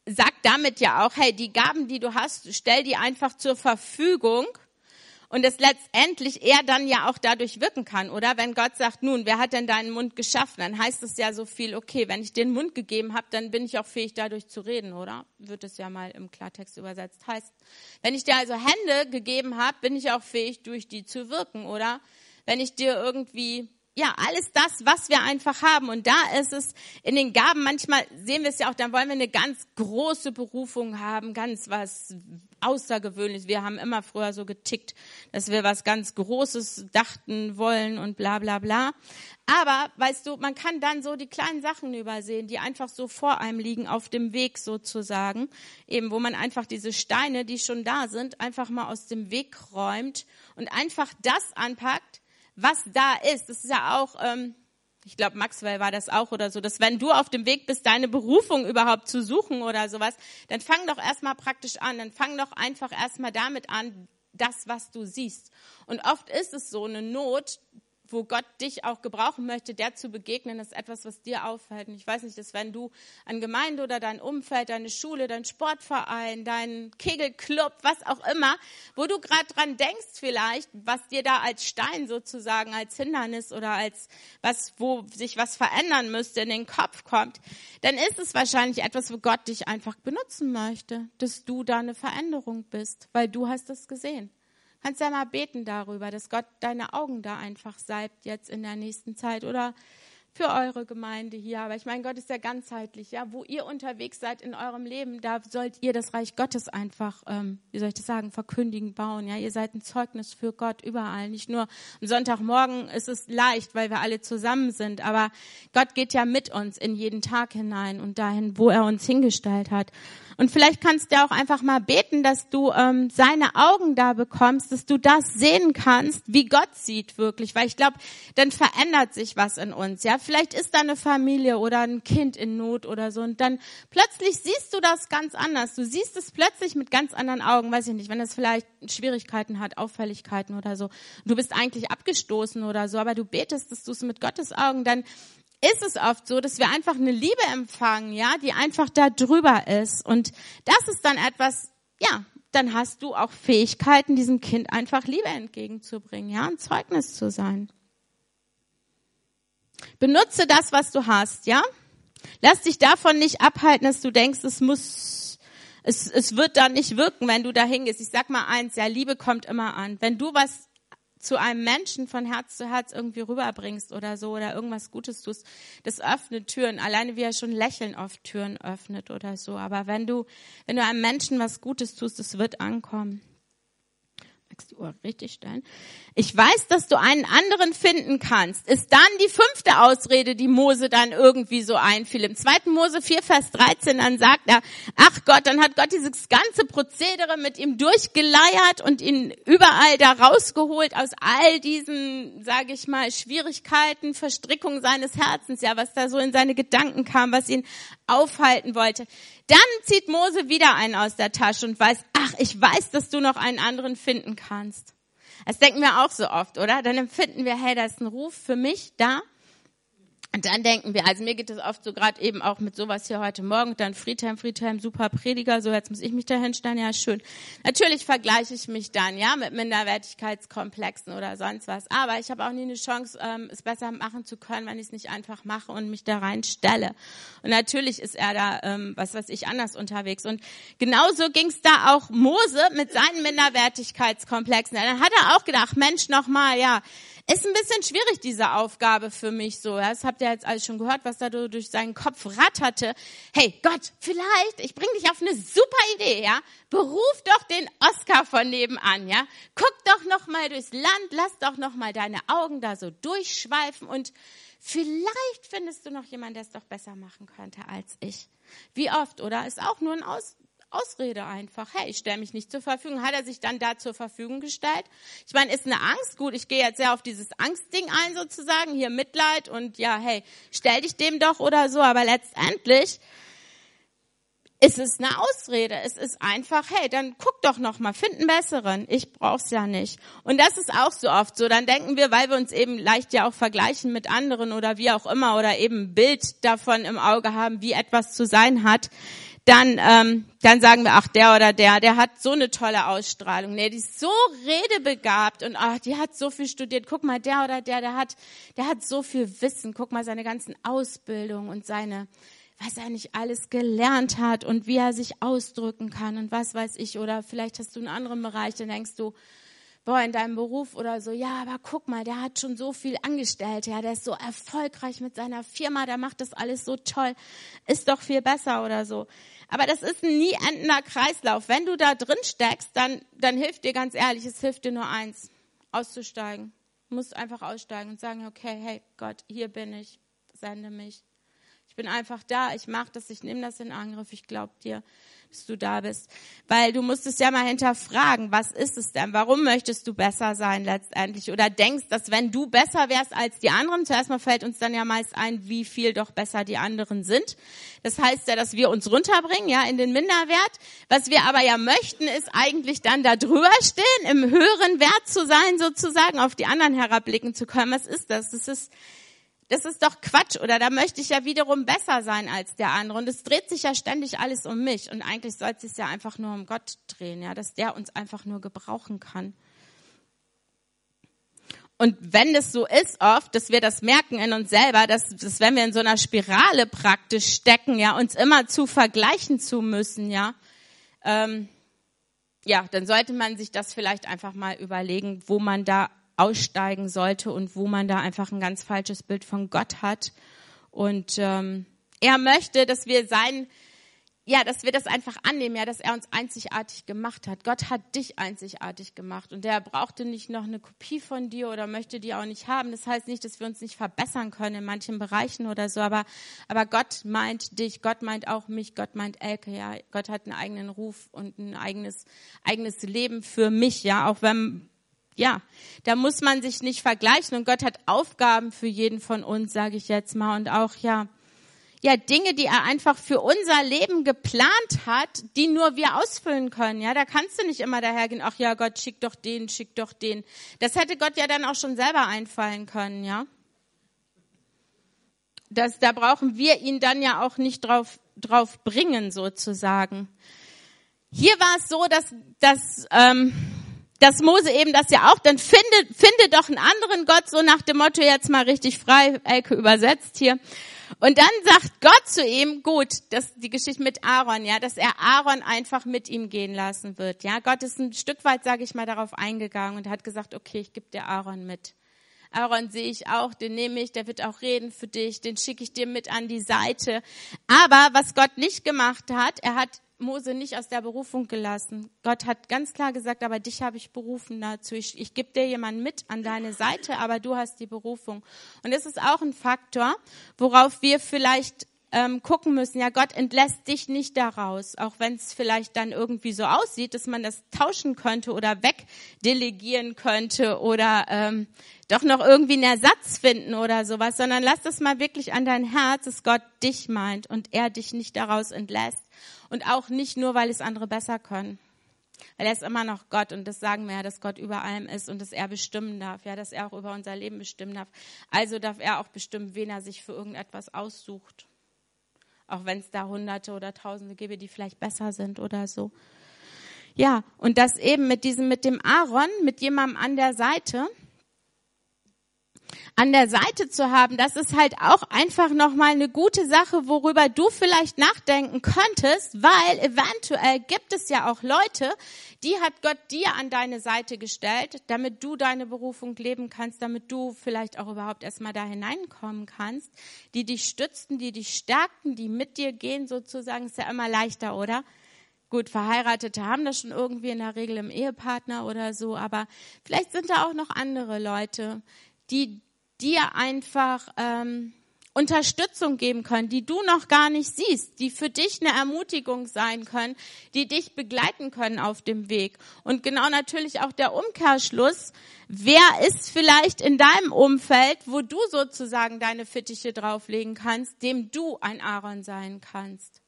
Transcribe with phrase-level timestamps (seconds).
[0.06, 4.46] sagt damit ja auch, hey, die Gaben, die du hast, stell die einfach zur Verfügung
[5.28, 8.36] und es letztendlich er dann ja auch dadurch wirken kann, oder?
[8.36, 10.58] Wenn Gott sagt, nun, wer hat denn deinen Mund geschaffen?
[10.58, 13.64] Dann heißt es ja so viel, okay, wenn ich den Mund gegeben habe, dann bin
[13.64, 15.26] ich auch fähig, dadurch zu reden, oder?
[15.38, 17.26] Wird es ja mal im Klartext übersetzt.
[17.26, 17.52] Heißt,
[18.02, 21.66] wenn ich dir also Hände gegeben habe, bin ich auch fähig, durch die zu wirken,
[21.66, 22.00] oder?
[22.44, 25.88] Wenn ich dir irgendwie ja, alles das, was wir einfach haben.
[25.88, 29.09] Und da ist es in den Gaben, manchmal sehen wir es ja auch, dann wollen
[29.09, 32.14] wir eine ganz große Berufung haben, ganz was
[32.61, 33.48] Außergewöhnliches.
[33.48, 34.94] Wir haben immer früher so getickt,
[35.32, 38.92] dass wir was ganz Großes dachten wollen und bla bla bla.
[39.46, 43.40] Aber, weißt du, man kann dann so die kleinen Sachen übersehen, die einfach so vor
[43.40, 45.48] einem liegen, auf dem Weg sozusagen.
[45.87, 49.72] Eben, wo man einfach diese Steine, die schon da sind, einfach mal aus dem Weg
[49.72, 52.20] räumt und einfach das anpackt,
[52.57, 53.49] was da ist.
[53.49, 54.55] Das ist ja auch, ähm,
[55.05, 57.87] ich glaube, Maxwell war das auch oder so, dass wenn du auf dem Weg bist,
[57.87, 60.16] deine Berufung überhaupt zu suchen oder sowas,
[60.49, 61.99] dann fang doch erstmal praktisch an.
[61.99, 65.51] Dann fang doch einfach erstmal damit an, das, was du siehst.
[65.87, 67.61] Und oft ist es so eine Not,
[68.11, 71.88] wo Gott dich auch gebrauchen möchte, der zu begegnen, ist etwas, was dir auffällt.
[71.88, 72.90] Und ich weiß nicht, dass wenn du
[73.25, 78.57] an Gemeinde oder dein Umfeld, deine Schule, dein Sportverein, dein Kegelclub, was auch immer,
[78.95, 83.71] wo du gerade dran denkst vielleicht, was dir da als Stein sozusagen, als Hindernis oder
[83.71, 84.09] als
[84.42, 87.40] was, wo sich was verändern müsste, in den Kopf kommt,
[87.83, 91.95] dann ist es wahrscheinlich etwas, wo Gott dich einfach benutzen möchte, dass du da eine
[91.95, 94.31] Veränderung bist, weil du hast es gesehen.
[94.87, 98.77] Kannst ja mal beten darüber, dass Gott deine Augen da einfach salbt jetzt in der
[98.77, 99.75] nächsten Zeit oder
[100.37, 101.61] für eure Gemeinde hier.
[101.61, 103.27] Aber ich meine, Gott ist ja ganzheitlich, ja.
[103.31, 107.59] Wo ihr unterwegs seid in eurem Leben, da sollt ihr das Reich Gottes einfach, ähm,
[107.72, 109.27] wie soll ich das sagen, verkündigen, bauen.
[109.27, 111.31] Ja, ihr seid ein Zeugnis für Gott überall.
[111.31, 115.31] Nicht nur am Sonntagmorgen ist es leicht, weil wir alle zusammen sind, aber
[115.72, 119.70] Gott geht ja mit uns in jeden Tag hinein und dahin, wo er uns hingestellt
[119.70, 119.90] hat.
[120.38, 124.70] Und vielleicht kannst du auch einfach mal beten, dass du ähm, seine Augen da bekommst,
[124.70, 127.55] dass du das sehen kannst, wie Gott sieht wirklich.
[127.55, 127.96] Weil ich glaube,
[128.35, 130.03] dann verändert sich was in uns.
[130.03, 133.22] Ja, vielleicht ist da eine Familie oder ein Kind in Not oder so.
[133.22, 133.58] Und dann
[133.90, 135.74] plötzlich siehst du das ganz anders.
[135.74, 137.72] Du siehst es plötzlich mit ganz anderen Augen.
[137.72, 140.90] Weiß ich nicht, wenn es vielleicht Schwierigkeiten hat, Auffälligkeiten oder so.
[141.24, 144.84] Du bist eigentlich abgestoßen oder so, aber du betest, dass du es mit Gottes Augen
[144.84, 145.04] dann
[145.62, 149.66] ist es oft so, dass wir einfach eine Liebe empfangen, ja, die einfach da drüber
[149.66, 150.04] ist.
[150.04, 150.32] Und
[150.64, 156.30] das ist dann etwas, ja, dann hast du auch Fähigkeiten, diesem Kind einfach Liebe entgegenzubringen,
[156.30, 157.70] ja, ein Zeugnis zu sein.
[159.98, 161.62] Benutze das, was du hast, ja.
[162.40, 165.38] Lass dich davon nicht abhalten, dass du denkst, es muss,
[165.82, 168.00] es, es wird dann nicht wirken, wenn du da hingehst.
[168.00, 169.98] Ich sag mal eins, ja, Liebe kommt immer an.
[170.00, 170.68] Wenn du was
[171.18, 175.44] zu einem Menschen von Herz zu Herz irgendwie rüberbringst oder so oder irgendwas Gutes tust,
[175.82, 176.78] das öffnet Türen.
[176.78, 179.56] Alleine wie er schon Lächeln oft Türen öffnet oder so.
[179.56, 180.26] Aber wenn du,
[180.66, 183.20] wenn du einem Menschen was Gutes tust, es wird ankommen
[184.64, 185.62] die Uhr richtig stellen.
[186.14, 188.66] Ich weiß, dass du einen anderen finden kannst.
[188.69, 192.25] Ist dann die fünfte Ausrede, die Mose dann irgendwie so einfiel.
[192.25, 194.62] Im zweiten Mose 4, Vers 13, dann sagt er,
[194.97, 200.12] ach Gott, dann hat Gott dieses ganze Prozedere mit ihm durchgeleiert und ihn überall da
[200.12, 206.19] rausgeholt aus all diesen, sage ich mal, Schwierigkeiten, Verstrickungen seines Herzens, ja, was da so
[206.19, 207.64] in seine Gedanken kam, was ihn
[208.07, 209.07] aufhalten wollte.
[209.48, 213.20] Dann zieht Mose wieder einen aus der Tasche und weiß, ach, ich weiß, dass du
[213.20, 214.94] noch einen anderen finden kannst.
[215.44, 216.82] Das denken wir auch so oft, oder?
[216.82, 219.22] Dann empfinden wir, hey, da ist ein Ruf für mich da.
[220.37, 223.07] Und dann denken wir, also mir geht es oft so gerade eben auch mit sowas
[223.09, 226.77] hier heute Morgen, dann Friedhelm, Friedhelm, super Prediger, so jetzt muss ich mich da hinstellen,
[226.77, 227.22] ja schön.
[227.64, 231.90] Natürlich vergleiche ich mich dann, ja, mit Minderwertigkeitskomplexen oder sonst was.
[231.90, 234.88] Aber ich habe auch nie eine Chance, ähm, es besser machen zu können, wenn ich
[234.88, 236.90] es nicht einfach mache und mich da reinstelle.
[237.42, 240.27] Und natürlich ist er da, ähm, was weiß ich, anders unterwegs.
[240.27, 240.42] Und
[240.79, 244.77] genauso ging es da auch Mose mit seinen Minderwertigkeitskomplexen.
[244.77, 246.83] Dann hat er auch gedacht, Mensch, nochmal, ja,
[247.28, 249.76] ist ein bisschen schwierig, diese Aufgabe für mich so.
[249.76, 252.94] Das habt ihr jetzt alles schon gehört, was da durch seinen Kopf ratterte.
[253.34, 256.40] Hey Gott, vielleicht, ich bring dich auf eine super Idee, ja?
[256.70, 259.26] Beruf doch den Oscar von nebenan, ja?
[259.56, 263.88] Guck doch noch mal durchs Land, lass doch noch mal deine Augen da so durchschweifen
[263.88, 264.12] und
[264.60, 268.28] vielleicht findest du noch jemanden, der es doch besser machen könnte als ich.
[268.74, 269.48] Wie oft, oder?
[269.48, 270.36] Ist auch nur ein Aus
[270.76, 271.68] Ausrede einfach.
[271.74, 273.02] Hey, ich stelle mich nicht zur Verfügung.
[273.02, 274.84] Hat er sich dann da zur Verfügung gestellt?
[275.26, 276.16] Ich meine, ist eine Angst.
[276.16, 278.74] Gut, ich gehe jetzt sehr auf dieses Angstding ein sozusagen.
[278.74, 281.80] Hier Mitleid und ja, hey, stell dich dem doch oder so.
[281.80, 283.00] Aber letztendlich
[284.60, 285.74] ist es eine Ausrede.
[285.84, 288.86] Es ist einfach, hey, dann guck doch noch mal, find einen besseren.
[288.88, 289.98] Ich brauch's ja nicht.
[290.24, 291.48] Und das ist auch so oft so.
[291.48, 294.90] Dann denken wir, weil wir uns eben leicht ja auch vergleichen mit anderen oder wie
[294.90, 298.88] auch immer oder eben ein Bild davon im Auge haben, wie etwas zu sein hat,
[299.46, 303.54] dann, ähm, dann sagen wir, ach, der oder der, der hat so eine tolle Ausstrahlung.
[303.54, 304.11] Nee, die ist so
[304.44, 306.87] redebegabt und ach, die hat so viel studiert.
[306.88, 308.16] Guck mal, der oder der, der hat,
[308.56, 309.72] der hat so viel Wissen.
[309.72, 312.08] Guck mal, seine ganzen Ausbildungen und seine,
[312.58, 316.75] was er nicht alles gelernt hat und wie er sich ausdrücken kann und was weiß
[316.79, 316.98] ich.
[316.98, 319.14] Oder vielleicht hast du einen anderen Bereich, dann denkst du,
[319.87, 322.96] boah, in deinem Beruf oder so, ja, aber guck mal, der hat schon so viel
[323.02, 327.14] Angestellte, ja, der ist so erfolgreich mit seiner Firma, der macht das alles so toll,
[327.68, 329.06] ist doch viel besser oder so.
[329.48, 331.48] Aber das ist ein nie endender Kreislauf.
[331.48, 334.88] Wenn du da drin steckst, dann, dann hilft dir ganz ehrlich, es hilft dir nur
[334.88, 335.30] eins,
[335.70, 336.52] auszusteigen.
[336.88, 340.00] Du musst einfach aussteigen und sagen, okay, hey Gott, hier bin ich,
[340.32, 341.06] sende mich.
[341.77, 344.83] Ich bin einfach da, ich mache das, ich nehme das in Angriff, ich glaube dir
[345.29, 346.08] dass du da bist.
[346.48, 349.12] Weil du musst es ja mal hinterfragen, was ist es denn?
[349.12, 351.31] Warum möchtest du besser sein letztendlich?
[351.31, 354.72] Oder denkst, dass wenn du besser wärst als die anderen, zuerst mal fällt uns dann
[354.72, 357.37] ja meist ein, wie viel doch besser die anderen sind.
[357.83, 360.52] Das heißt ja, dass wir uns runterbringen, ja, in den Minderwert.
[360.88, 365.27] Was wir aber ja möchten, ist eigentlich dann da drüber stehen, im höheren Wert zu
[365.27, 367.72] sein, sozusagen, auf die anderen herabblicken zu können.
[367.72, 368.31] Was ist das?
[368.31, 368.72] Das ist
[369.49, 370.40] das ist doch Quatsch.
[370.40, 372.99] Oder da möchte ich ja wiederum besser sein als der andere.
[372.99, 374.90] Und es dreht sich ja ständig alles um mich.
[374.90, 377.94] Und eigentlich soll es sich ja einfach nur um Gott drehen, ja, dass der uns
[377.94, 379.35] einfach nur gebrauchen kann.
[381.79, 385.40] Und wenn es so ist oft, dass wir das merken in uns selber, dass, dass
[385.40, 390.11] wenn wir in so einer Spirale praktisch stecken, ja, uns immer zu vergleichen zu müssen,
[390.11, 390.35] ja,
[391.05, 391.49] ähm,
[392.47, 397.33] ja, dann sollte man sich das vielleicht einfach mal überlegen, wo man da aussteigen sollte
[397.33, 400.12] und wo man da einfach ein ganz falsches Bild von Gott hat.
[400.71, 401.67] Und ähm,
[402.00, 403.46] er möchte, dass wir sein,
[404.29, 407.44] ja, dass wir das einfach annehmen, ja, dass er uns einzigartig gemacht hat.
[407.44, 411.69] Gott hat dich einzigartig gemacht und der brauchte nicht noch eine Kopie von dir oder
[411.69, 412.73] möchte die auch nicht haben.
[412.73, 416.04] Das heißt nicht, dass wir uns nicht verbessern können in manchen Bereichen oder so, aber,
[416.48, 419.77] aber Gott meint dich, Gott meint auch mich, Gott meint Elke, ja.
[419.92, 422.04] Gott hat einen eigenen Ruf und ein eigenes,
[422.42, 424.69] eigenes Leben für mich, ja, auch wenn
[425.17, 425.40] ja,
[425.85, 429.77] da muss man sich nicht vergleichen und Gott hat Aufgaben für jeden von uns, sage
[429.77, 431.08] ich jetzt mal und auch ja,
[431.83, 434.50] ja Dinge, die er einfach für unser Leben geplant
[434.85, 436.83] hat, die nur wir ausfüllen können.
[436.83, 438.21] Ja, da kannst du nicht immer dahergehen.
[438.23, 440.23] Ach ja, Gott schick doch den, schick doch den.
[440.58, 443.27] Das hätte Gott ja dann auch schon selber einfallen können, ja.
[445.48, 450.08] Das, da brauchen wir ihn dann ja auch nicht drauf drauf bringen sozusagen.
[451.12, 453.33] Hier war es so, dass dass ähm,
[453.99, 457.63] dass Mose eben das ja auch, dann finde, finde doch einen anderen Gott, so nach
[457.63, 460.38] dem Motto jetzt mal richtig frei, Elke übersetzt hier.
[461.01, 464.99] Und dann sagt Gott zu ihm, gut, das, die Geschichte mit Aaron, ja, dass er
[465.01, 467.40] Aaron einfach mit ihm gehen lassen wird, ja.
[467.40, 470.73] Gott ist ein Stück weit, sage ich mal, darauf eingegangen und hat gesagt, okay, ich
[470.73, 471.75] gebe dir Aaron mit.
[472.31, 475.65] Aaron sehe ich auch, den nehme ich, der wird auch reden für dich, den schicke
[475.65, 477.03] ich dir mit an die Seite.
[477.47, 481.90] Aber was Gott nicht gemacht hat, er hat Mose nicht aus der Berufung gelassen.
[482.03, 484.75] Gott hat ganz klar gesagt, aber dich habe ich berufen dazu.
[484.75, 488.23] Ich, ich gebe dir jemanden mit an deine Seite, aber du hast die Berufung.
[488.63, 489.97] Und das ist auch ein Faktor,
[490.37, 492.81] worauf wir vielleicht ähm, gucken müssen.
[492.81, 497.07] Ja, Gott entlässt dich nicht daraus, auch wenn es vielleicht dann irgendwie so aussieht, dass
[497.07, 501.47] man das tauschen könnte oder wegdelegieren könnte oder ähm,
[501.88, 505.65] doch noch irgendwie einen Ersatz finden oder sowas, sondern lass das mal wirklich an dein
[505.65, 509.06] Herz, dass Gott dich meint und er dich nicht daraus entlässt.
[509.49, 511.59] Und auch nicht nur, weil es andere besser können.
[512.37, 514.87] Weil er ist immer noch Gott und das sagen wir ja, dass Gott über allem
[514.87, 517.88] ist und dass er bestimmen darf, ja, dass er auch über unser Leben bestimmen darf.
[518.31, 521.47] Also darf er auch bestimmen, wen er sich für irgendetwas aussucht.
[522.47, 525.90] Auch wenn es da Hunderte oder Tausende gäbe, die vielleicht besser sind oder so.
[526.94, 530.88] Ja, und das eben mit diesem, mit dem Aaron, mit jemandem an der Seite,
[532.94, 537.29] an der Seite zu haben, das ist halt auch einfach nochmal eine gute Sache, worüber
[537.29, 541.92] du vielleicht nachdenken könntest, weil eventuell gibt es ja auch Leute,
[542.42, 547.10] die hat Gott dir an deine Seite gestellt, damit du deine Berufung leben kannst, damit
[547.10, 549.90] du vielleicht auch überhaupt erstmal da hineinkommen kannst,
[550.35, 554.56] die dich stützen, die dich stärken, die mit dir gehen sozusagen, ist ja immer leichter,
[554.56, 554.85] oder?
[555.48, 559.46] Gut, Verheiratete haben das schon irgendwie in der Regel im Ehepartner oder so, aber
[559.85, 561.83] vielleicht sind da auch noch andere Leute,
[562.31, 562.60] die
[563.00, 564.72] dir einfach ähm,
[565.16, 569.87] Unterstützung geben können, die du noch gar nicht siehst, die für dich eine Ermutigung sein
[569.87, 570.14] können,
[570.52, 572.58] die dich begleiten können auf dem Weg.
[572.85, 575.14] Und genau natürlich auch der Umkehrschluss,
[575.48, 581.56] wer ist vielleicht in deinem Umfeld, wo du sozusagen deine Fittiche drauflegen kannst, dem du
[581.62, 583.22] ein Aaron sein kannst.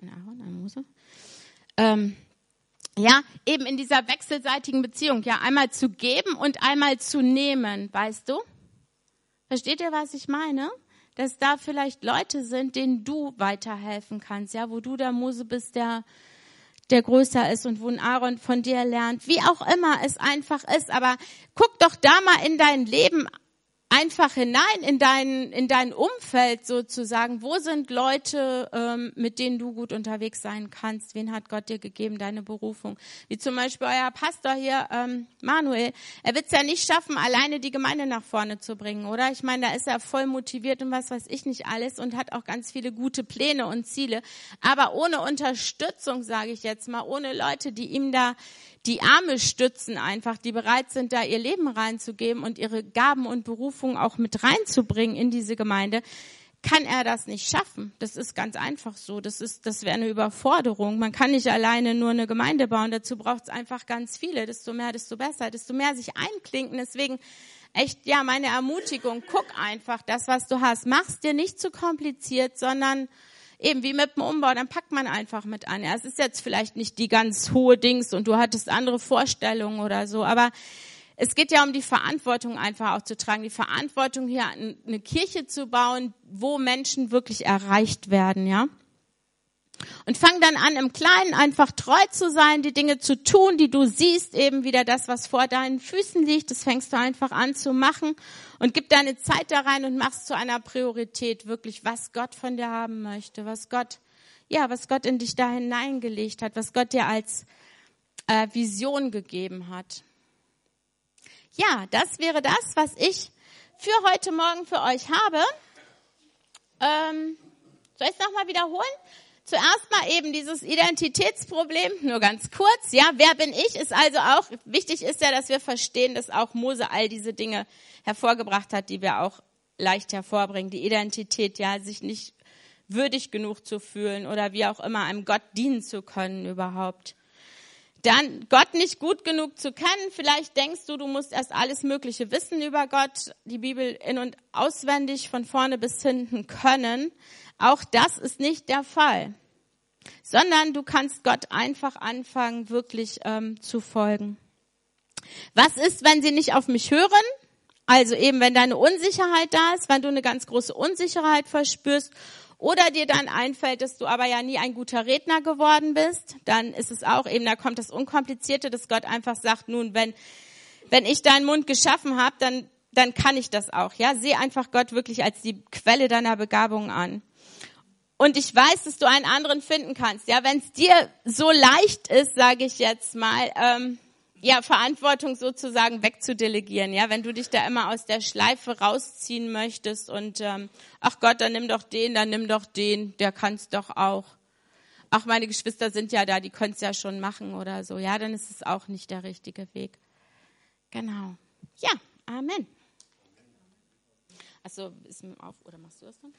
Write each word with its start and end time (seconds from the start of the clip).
Ein 0.00 0.08
Aaron, 0.08 0.40
ein 0.40 0.60
Mose? 0.62 0.84
Ähm, 1.76 2.16
ja, 2.98 3.22
eben 3.46 3.66
in 3.66 3.76
dieser 3.76 4.06
wechselseitigen 4.08 4.82
Beziehung, 4.82 5.22
ja, 5.22 5.40
einmal 5.42 5.70
zu 5.70 5.88
geben 5.88 6.36
und 6.36 6.62
einmal 6.62 6.98
zu 6.98 7.22
nehmen, 7.22 7.92
weißt 7.92 8.28
du? 8.28 8.40
Versteht 9.48 9.80
ihr, 9.80 9.92
was 9.92 10.14
ich 10.14 10.28
meine? 10.28 10.70
Dass 11.16 11.38
da 11.38 11.56
vielleicht 11.56 12.02
Leute 12.02 12.44
sind, 12.44 12.76
denen 12.76 13.04
du 13.04 13.34
weiterhelfen 13.36 14.20
kannst, 14.20 14.54
ja, 14.54 14.70
wo 14.70 14.80
du 14.80 14.96
der 14.96 15.12
Mose 15.12 15.44
bist, 15.44 15.76
der, 15.76 16.04
der 16.90 17.02
größer 17.02 17.52
ist 17.52 17.66
und 17.66 17.80
wo 17.80 17.88
ein 17.88 18.00
Aaron 18.00 18.38
von 18.38 18.62
dir 18.62 18.84
lernt, 18.84 19.26
wie 19.28 19.40
auch 19.40 19.60
immer 19.72 19.98
es 20.04 20.16
einfach 20.16 20.64
ist. 20.76 20.90
Aber 20.90 21.16
guck 21.54 21.78
doch 21.78 21.94
da 21.96 22.12
mal 22.24 22.46
in 22.46 22.58
dein 22.58 22.86
Leben 22.86 23.28
einfach 23.94 24.34
hinein 24.34 24.80
in 24.82 24.98
dein, 24.98 25.52
in 25.52 25.68
dein 25.68 25.92
Umfeld 25.92 26.66
sozusagen. 26.66 27.42
Wo 27.42 27.58
sind 27.58 27.90
Leute, 27.90 28.68
ähm, 28.72 29.12
mit 29.14 29.38
denen 29.38 29.58
du 29.58 29.72
gut 29.72 29.92
unterwegs 29.92 30.42
sein 30.42 30.70
kannst? 30.70 31.14
Wen 31.14 31.30
hat 31.30 31.48
Gott 31.48 31.68
dir 31.68 31.78
gegeben, 31.78 32.18
deine 32.18 32.42
Berufung? 32.42 32.98
Wie 33.28 33.38
zum 33.38 33.54
Beispiel 33.54 33.86
euer 33.86 34.10
Pastor 34.10 34.54
hier, 34.54 34.88
ähm, 34.90 35.26
Manuel. 35.42 35.92
Er 36.24 36.34
wird 36.34 36.46
es 36.46 36.50
ja 36.50 36.64
nicht 36.64 36.84
schaffen, 36.84 37.16
alleine 37.16 37.60
die 37.60 37.70
Gemeinde 37.70 38.06
nach 38.06 38.24
vorne 38.24 38.58
zu 38.58 38.74
bringen, 38.74 39.06
oder? 39.06 39.30
Ich 39.30 39.42
meine, 39.44 39.66
da 39.66 39.74
ist 39.74 39.86
er 39.86 40.00
voll 40.00 40.26
motiviert 40.26 40.82
und 40.82 40.90
was 40.90 41.10
weiß 41.10 41.26
ich 41.28 41.46
nicht 41.46 41.66
alles 41.66 41.98
und 42.00 42.16
hat 42.16 42.32
auch 42.32 42.44
ganz 42.44 42.72
viele 42.72 42.90
gute 42.90 43.22
Pläne 43.22 43.66
und 43.66 43.86
Ziele. 43.86 44.22
Aber 44.60 44.94
ohne 44.94 45.20
Unterstützung, 45.20 46.24
sage 46.24 46.50
ich 46.50 46.64
jetzt 46.64 46.88
mal, 46.88 47.02
ohne 47.02 47.32
Leute, 47.32 47.70
die 47.70 47.86
ihm 47.86 48.10
da 48.10 48.34
die 48.86 49.00
Arme 49.00 49.38
stützen 49.38 49.96
einfach, 49.96 50.36
die 50.36 50.52
bereit 50.52 50.90
sind, 50.90 51.12
da 51.12 51.22
ihr 51.22 51.38
Leben 51.38 51.68
reinzugeben 51.68 52.42
und 52.42 52.58
ihre 52.58 52.84
Gaben 52.84 53.26
und 53.26 53.44
Berufungen 53.44 53.96
auch 53.96 54.18
mit 54.18 54.42
reinzubringen 54.42 55.16
in 55.16 55.30
diese 55.30 55.56
Gemeinde, 55.56 56.02
kann 56.64 56.84
er 56.84 57.04
das 57.04 57.26
nicht 57.26 57.48
schaffen. 57.48 57.92
Das 57.98 58.16
ist 58.16 58.34
ganz 58.34 58.56
einfach 58.56 58.96
so. 58.96 59.20
Das 59.20 59.40
ist, 59.40 59.66
das 59.66 59.82
wäre 59.82 59.94
eine 59.94 60.08
Überforderung. 60.08 60.98
Man 60.98 61.12
kann 61.12 61.30
nicht 61.30 61.46
alleine 61.46 61.94
nur 61.94 62.10
eine 62.10 62.26
Gemeinde 62.26 62.68
bauen. 62.68 62.90
Dazu 62.90 63.16
braucht 63.16 63.44
es 63.44 63.48
einfach 63.50 63.86
ganz 63.86 64.16
viele. 64.16 64.46
Desto 64.46 64.72
mehr, 64.72 64.90
desto 64.92 65.16
besser. 65.16 65.50
Desto 65.50 65.74
mehr 65.74 65.94
sich 65.94 66.16
einklinken. 66.16 66.78
Deswegen 66.78 67.18
echt, 67.74 68.06
ja, 68.06 68.24
meine 68.24 68.46
Ermutigung. 68.46 69.22
Guck 69.30 69.46
einfach 69.58 70.00
das, 70.02 70.26
was 70.26 70.46
du 70.46 70.60
hast. 70.62 70.86
Mach's 70.86 71.20
dir 71.20 71.34
nicht 71.34 71.60
zu 71.60 71.70
kompliziert, 71.70 72.58
sondern 72.58 73.08
eben 73.64 73.82
wie 73.82 73.94
mit 73.94 74.16
dem 74.16 74.22
Umbau, 74.22 74.52
dann 74.54 74.68
packt 74.68 74.92
man 74.92 75.06
einfach 75.06 75.44
mit 75.44 75.68
an. 75.68 75.82
Ja, 75.82 75.94
es 75.94 76.04
ist 76.04 76.18
jetzt 76.18 76.40
vielleicht 76.40 76.76
nicht 76.76 76.98
die 76.98 77.08
ganz 77.08 77.52
hohe 77.52 77.78
Dings 77.78 78.12
und 78.12 78.28
du 78.28 78.36
hattest 78.36 78.68
andere 78.68 78.98
Vorstellungen 78.98 79.80
oder 79.80 80.06
so, 80.06 80.24
aber 80.24 80.50
es 81.16 81.34
geht 81.34 81.52
ja 81.52 81.62
um 81.62 81.72
die 81.72 81.82
Verantwortung 81.82 82.58
einfach 82.58 82.96
auch 82.96 83.02
zu 83.02 83.16
tragen, 83.16 83.42
die 83.42 83.50
Verantwortung 83.50 84.26
hier 84.26 84.44
eine 84.46 85.00
Kirche 85.00 85.46
zu 85.46 85.66
bauen, 85.66 86.12
wo 86.28 86.58
Menschen 86.58 87.10
wirklich 87.10 87.46
erreicht 87.46 88.10
werden, 88.10 88.46
ja. 88.46 88.66
Und 90.06 90.16
fang 90.16 90.40
dann 90.40 90.56
an, 90.56 90.76
im 90.76 90.92
Kleinen 90.92 91.34
einfach 91.34 91.70
treu 91.72 92.00
zu 92.10 92.30
sein, 92.30 92.62
die 92.62 92.72
Dinge 92.72 92.98
zu 92.98 93.22
tun, 93.22 93.58
die 93.58 93.70
du 93.70 93.86
siehst, 93.86 94.34
eben 94.34 94.64
wieder 94.64 94.84
das, 94.84 95.08
was 95.08 95.26
vor 95.26 95.46
deinen 95.46 95.80
Füßen 95.80 96.24
liegt, 96.24 96.50
das 96.50 96.64
fängst 96.64 96.92
du 96.92 96.96
einfach 96.96 97.32
an 97.32 97.54
zu 97.54 97.72
machen 97.72 98.14
und 98.64 98.72
gib 98.72 98.88
deine 98.88 99.14
Zeit 99.18 99.50
da 99.50 99.60
rein 99.60 99.84
und 99.84 99.98
machst 99.98 100.26
zu 100.26 100.34
einer 100.34 100.58
Priorität 100.58 101.44
wirklich, 101.44 101.84
was 101.84 102.14
Gott 102.14 102.34
von 102.34 102.56
dir 102.56 102.70
haben 102.70 103.02
möchte, 103.02 103.44
was 103.44 103.68
Gott, 103.68 103.98
ja, 104.48 104.70
was 104.70 104.88
Gott 104.88 105.04
in 105.04 105.18
dich 105.18 105.36
da 105.36 105.50
hineingelegt 105.50 106.40
hat, 106.40 106.56
was 106.56 106.72
Gott 106.72 106.94
dir 106.94 107.04
als 107.04 107.44
äh, 108.26 108.48
Vision 108.54 109.10
gegeben 109.10 109.68
hat. 109.68 110.02
Ja, 111.56 111.84
das 111.90 112.18
wäre 112.18 112.40
das, 112.40 112.74
was 112.74 112.94
ich 112.96 113.30
für 113.76 113.92
heute 114.10 114.32
Morgen 114.32 114.64
für 114.64 114.80
euch 114.80 115.10
habe. 115.10 115.44
Ähm, 116.80 117.36
soll 117.98 118.08
ich 118.08 118.18
es 118.18 118.26
nochmal 118.26 118.48
wiederholen? 118.48 118.96
Zuerst 119.46 119.90
mal 119.90 120.10
eben 120.16 120.32
dieses 120.32 120.62
Identitätsproblem, 120.62 121.92
nur 122.00 122.18
ganz 122.18 122.50
kurz. 122.50 122.92
Ja, 122.92 123.10
wer 123.16 123.34
bin 123.34 123.52
ich? 123.52 123.76
Ist 123.76 123.92
also 123.92 124.18
auch, 124.18 124.48
wichtig 124.64 125.02
ist 125.02 125.20
ja, 125.20 125.30
dass 125.32 125.50
wir 125.50 125.60
verstehen, 125.60 126.14
dass 126.14 126.30
auch 126.30 126.54
Mose 126.54 126.90
all 126.90 127.10
diese 127.10 127.34
Dinge 127.34 127.66
hervorgebracht 128.04 128.72
hat, 128.72 128.88
die 128.88 129.02
wir 129.02 129.20
auch 129.20 129.42
leicht 129.76 130.14
hervorbringen. 130.14 130.70
Die 130.70 130.86
Identität, 130.86 131.58
ja, 131.58 131.78
sich 131.78 132.00
nicht 132.00 132.34
würdig 132.88 133.30
genug 133.30 133.66
zu 133.66 133.80
fühlen 133.80 134.26
oder 134.26 134.52
wie 134.52 134.64
auch 134.64 134.80
immer 134.80 135.04
einem 135.04 135.26
Gott 135.26 135.42
dienen 135.54 135.82
zu 135.82 136.00
können 136.00 136.46
überhaupt. 136.46 137.14
Dann 138.00 138.46
Gott 138.50 138.74
nicht 138.74 138.98
gut 138.98 139.24
genug 139.24 139.58
zu 139.58 139.72
kennen. 139.72 140.10
Vielleicht 140.10 140.56
denkst 140.56 140.86
du, 140.86 140.98
du 140.98 141.06
musst 141.06 141.32
erst 141.32 141.52
alles 141.52 141.82
Mögliche 141.82 142.30
wissen 142.30 142.60
über 142.60 142.86
Gott, 142.86 143.34
die 143.44 143.58
Bibel 143.58 143.98
in 144.06 144.18
und 144.18 144.36
auswendig 144.52 145.30
von 145.30 145.46
vorne 145.46 145.78
bis 145.78 146.02
hinten 146.02 146.46
können. 146.46 147.12
Auch 147.58 147.84
das 147.84 148.18
ist 148.18 148.40
nicht 148.40 148.68
der 148.68 148.84
Fall, 148.84 149.34
sondern 150.22 150.72
du 150.72 150.82
kannst 150.82 151.24
Gott 151.24 151.50
einfach 151.50 151.96
anfangen, 151.96 152.68
wirklich 152.68 153.20
ähm, 153.24 153.60
zu 153.60 153.80
folgen. 153.80 154.36
Was 155.54 155.76
ist, 155.76 156.04
wenn 156.04 156.22
sie 156.22 156.32
nicht 156.32 156.54
auf 156.54 156.68
mich 156.68 156.90
hören? 156.90 157.10
Also 157.86 158.14
eben, 158.14 158.40
wenn 158.40 158.54
deine 158.54 158.76
Unsicherheit 158.76 159.52
da 159.52 159.74
ist, 159.74 159.88
wenn 159.88 160.02
du 160.02 160.08
eine 160.08 160.22
ganz 160.22 160.46
große 160.46 160.72
Unsicherheit 160.72 161.48
verspürst 161.48 162.12
oder 162.56 162.90
dir 162.90 163.06
dann 163.06 163.28
einfällt, 163.28 163.82
dass 163.82 163.98
du 163.98 164.06
aber 164.06 164.24
ja 164.24 164.42
nie 164.42 164.58
ein 164.58 164.72
guter 164.72 165.04
Redner 165.04 165.42
geworden 165.42 165.92
bist, 165.92 166.36
dann 166.46 166.72
ist 166.72 166.90
es 166.90 167.02
auch 167.02 167.26
eben, 167.26 167.44
da 167.44 167.56
kommt 167.56 167.78
das 167.78 167.90
Unkomplizierte, 167.90 168.70
dass 168.70 168.88
Gott 168.88 169.04
einfach 169.04 169.36
sagt, 169.36 169.68
nun, 169.68 169.92
wenn, 169.92 170.14
wenn 170.88 171.04
ich 171.04 171.20
deinen 171.20 171.44
Mund 171.44 171.66
geschaffen 171.66 172.16
habe, 172.16 172.36
dann, 172.38 172.68
dann 172.92 173.12
kann 173.12 173.36
ich 173.36 173.50
das 173.50 173.70
auch. 173.70 173.92
Ja, 173.94 174.14
Seh 174.14 174.34
einfach 174.34 174.70
Gott 174.70 174.92
wirklich 174.92 175.22
als 175.22 175.42
die 175.42 175.62
Quelle 175.70 176.08
deiner 176.08 176.36
Begabung 176.36 176.90
an. 176.90 177.20
Und 178.16 178.36
ich 178.36 178.54
weiß, 178.54 178.84
dass 178.84 178.98
du 178.98 179.06
einen 179.08 179.24
anderen 179.24 179.60
finden 179.60 179.94
kannst. 179.94 180.28
Ja, 180.28 180.44
wenn 180.44 180.58
es 180.58 180.72
dir 180.72 181.10
so 181.24 181.50
leicht 181.50 182.08
ist, 182.08 182.34
sage 182.34 182.64
ich 182.64 182.78
jetzt 182.78 183.14
mal, 183.14 183.50
ähm, 183.56 183.98
ja, 184.40 184.62
Verantwortung 184.62 185.36
sozusagen 185.36 186.02
wegzudelegieren. 186.02 186.92
Ja, 186.92 187.10
wenn 187.10 187.22
du 187.22 187.32
dich 187.32 187.50
da 187.50 187.66
immer 187.66 187.90
aus 187.90 188.04
der 188.04 188.20
Schleife 188.20 188.78
rausziehen 188.78 189.50
möchtest 189.50 190.10
und 190.10 190.40
ähm, 190.40 190.68
ach 191.00 191.18
Gott, 191.18 191.40
dann 191.40 191.52
nimm 191.52 191.66
doch 191.66 191.82
den, 191.82 192.14
dann 192.14 192.30
nimm 192.30 192.46
doch 192.46 192.66
den, 192.66 193.16
der 193.16 193.32
kann's 193.32 193.68
doch 193.68 193.90
auch. 193.96 194.24
Ach, 195.10 195.24
meine 195.26 195.46
Geschwister 195.46 195.90
sind 195.90 196.12
ja 196.12 196.26
da, 196.26 196.40
die 196.40 196.50
können 196.50 196.74
es 196.74 196.80
ja 196.80 196.92
schon 196.92 197.20
machen 197.20 197.54
oder 197.54 197.84
so. 197.84 197.98
Ja, 197.98 198.18
dann 198.18 198.34
ist 198.34 198.50
es 198.50 198.62
auch 198.62 198.86
nicht 198.88 199.10
der 199.10 199.22
richtige 199.22 199.66
Weg. 199.74 199.98
Genau. 200.90 201.34
Ja, 201.78 201.92
Amen. 202.26 202.66
Also 204.62 204.92
ist 205.04 205.22
mir 205.22 205.36
auf 205.42 205.54
oder 205.64 205.78
machst 205.78 206.00
du 206.00 206.06
das 206.06 206.18
dann? 206.20 206.32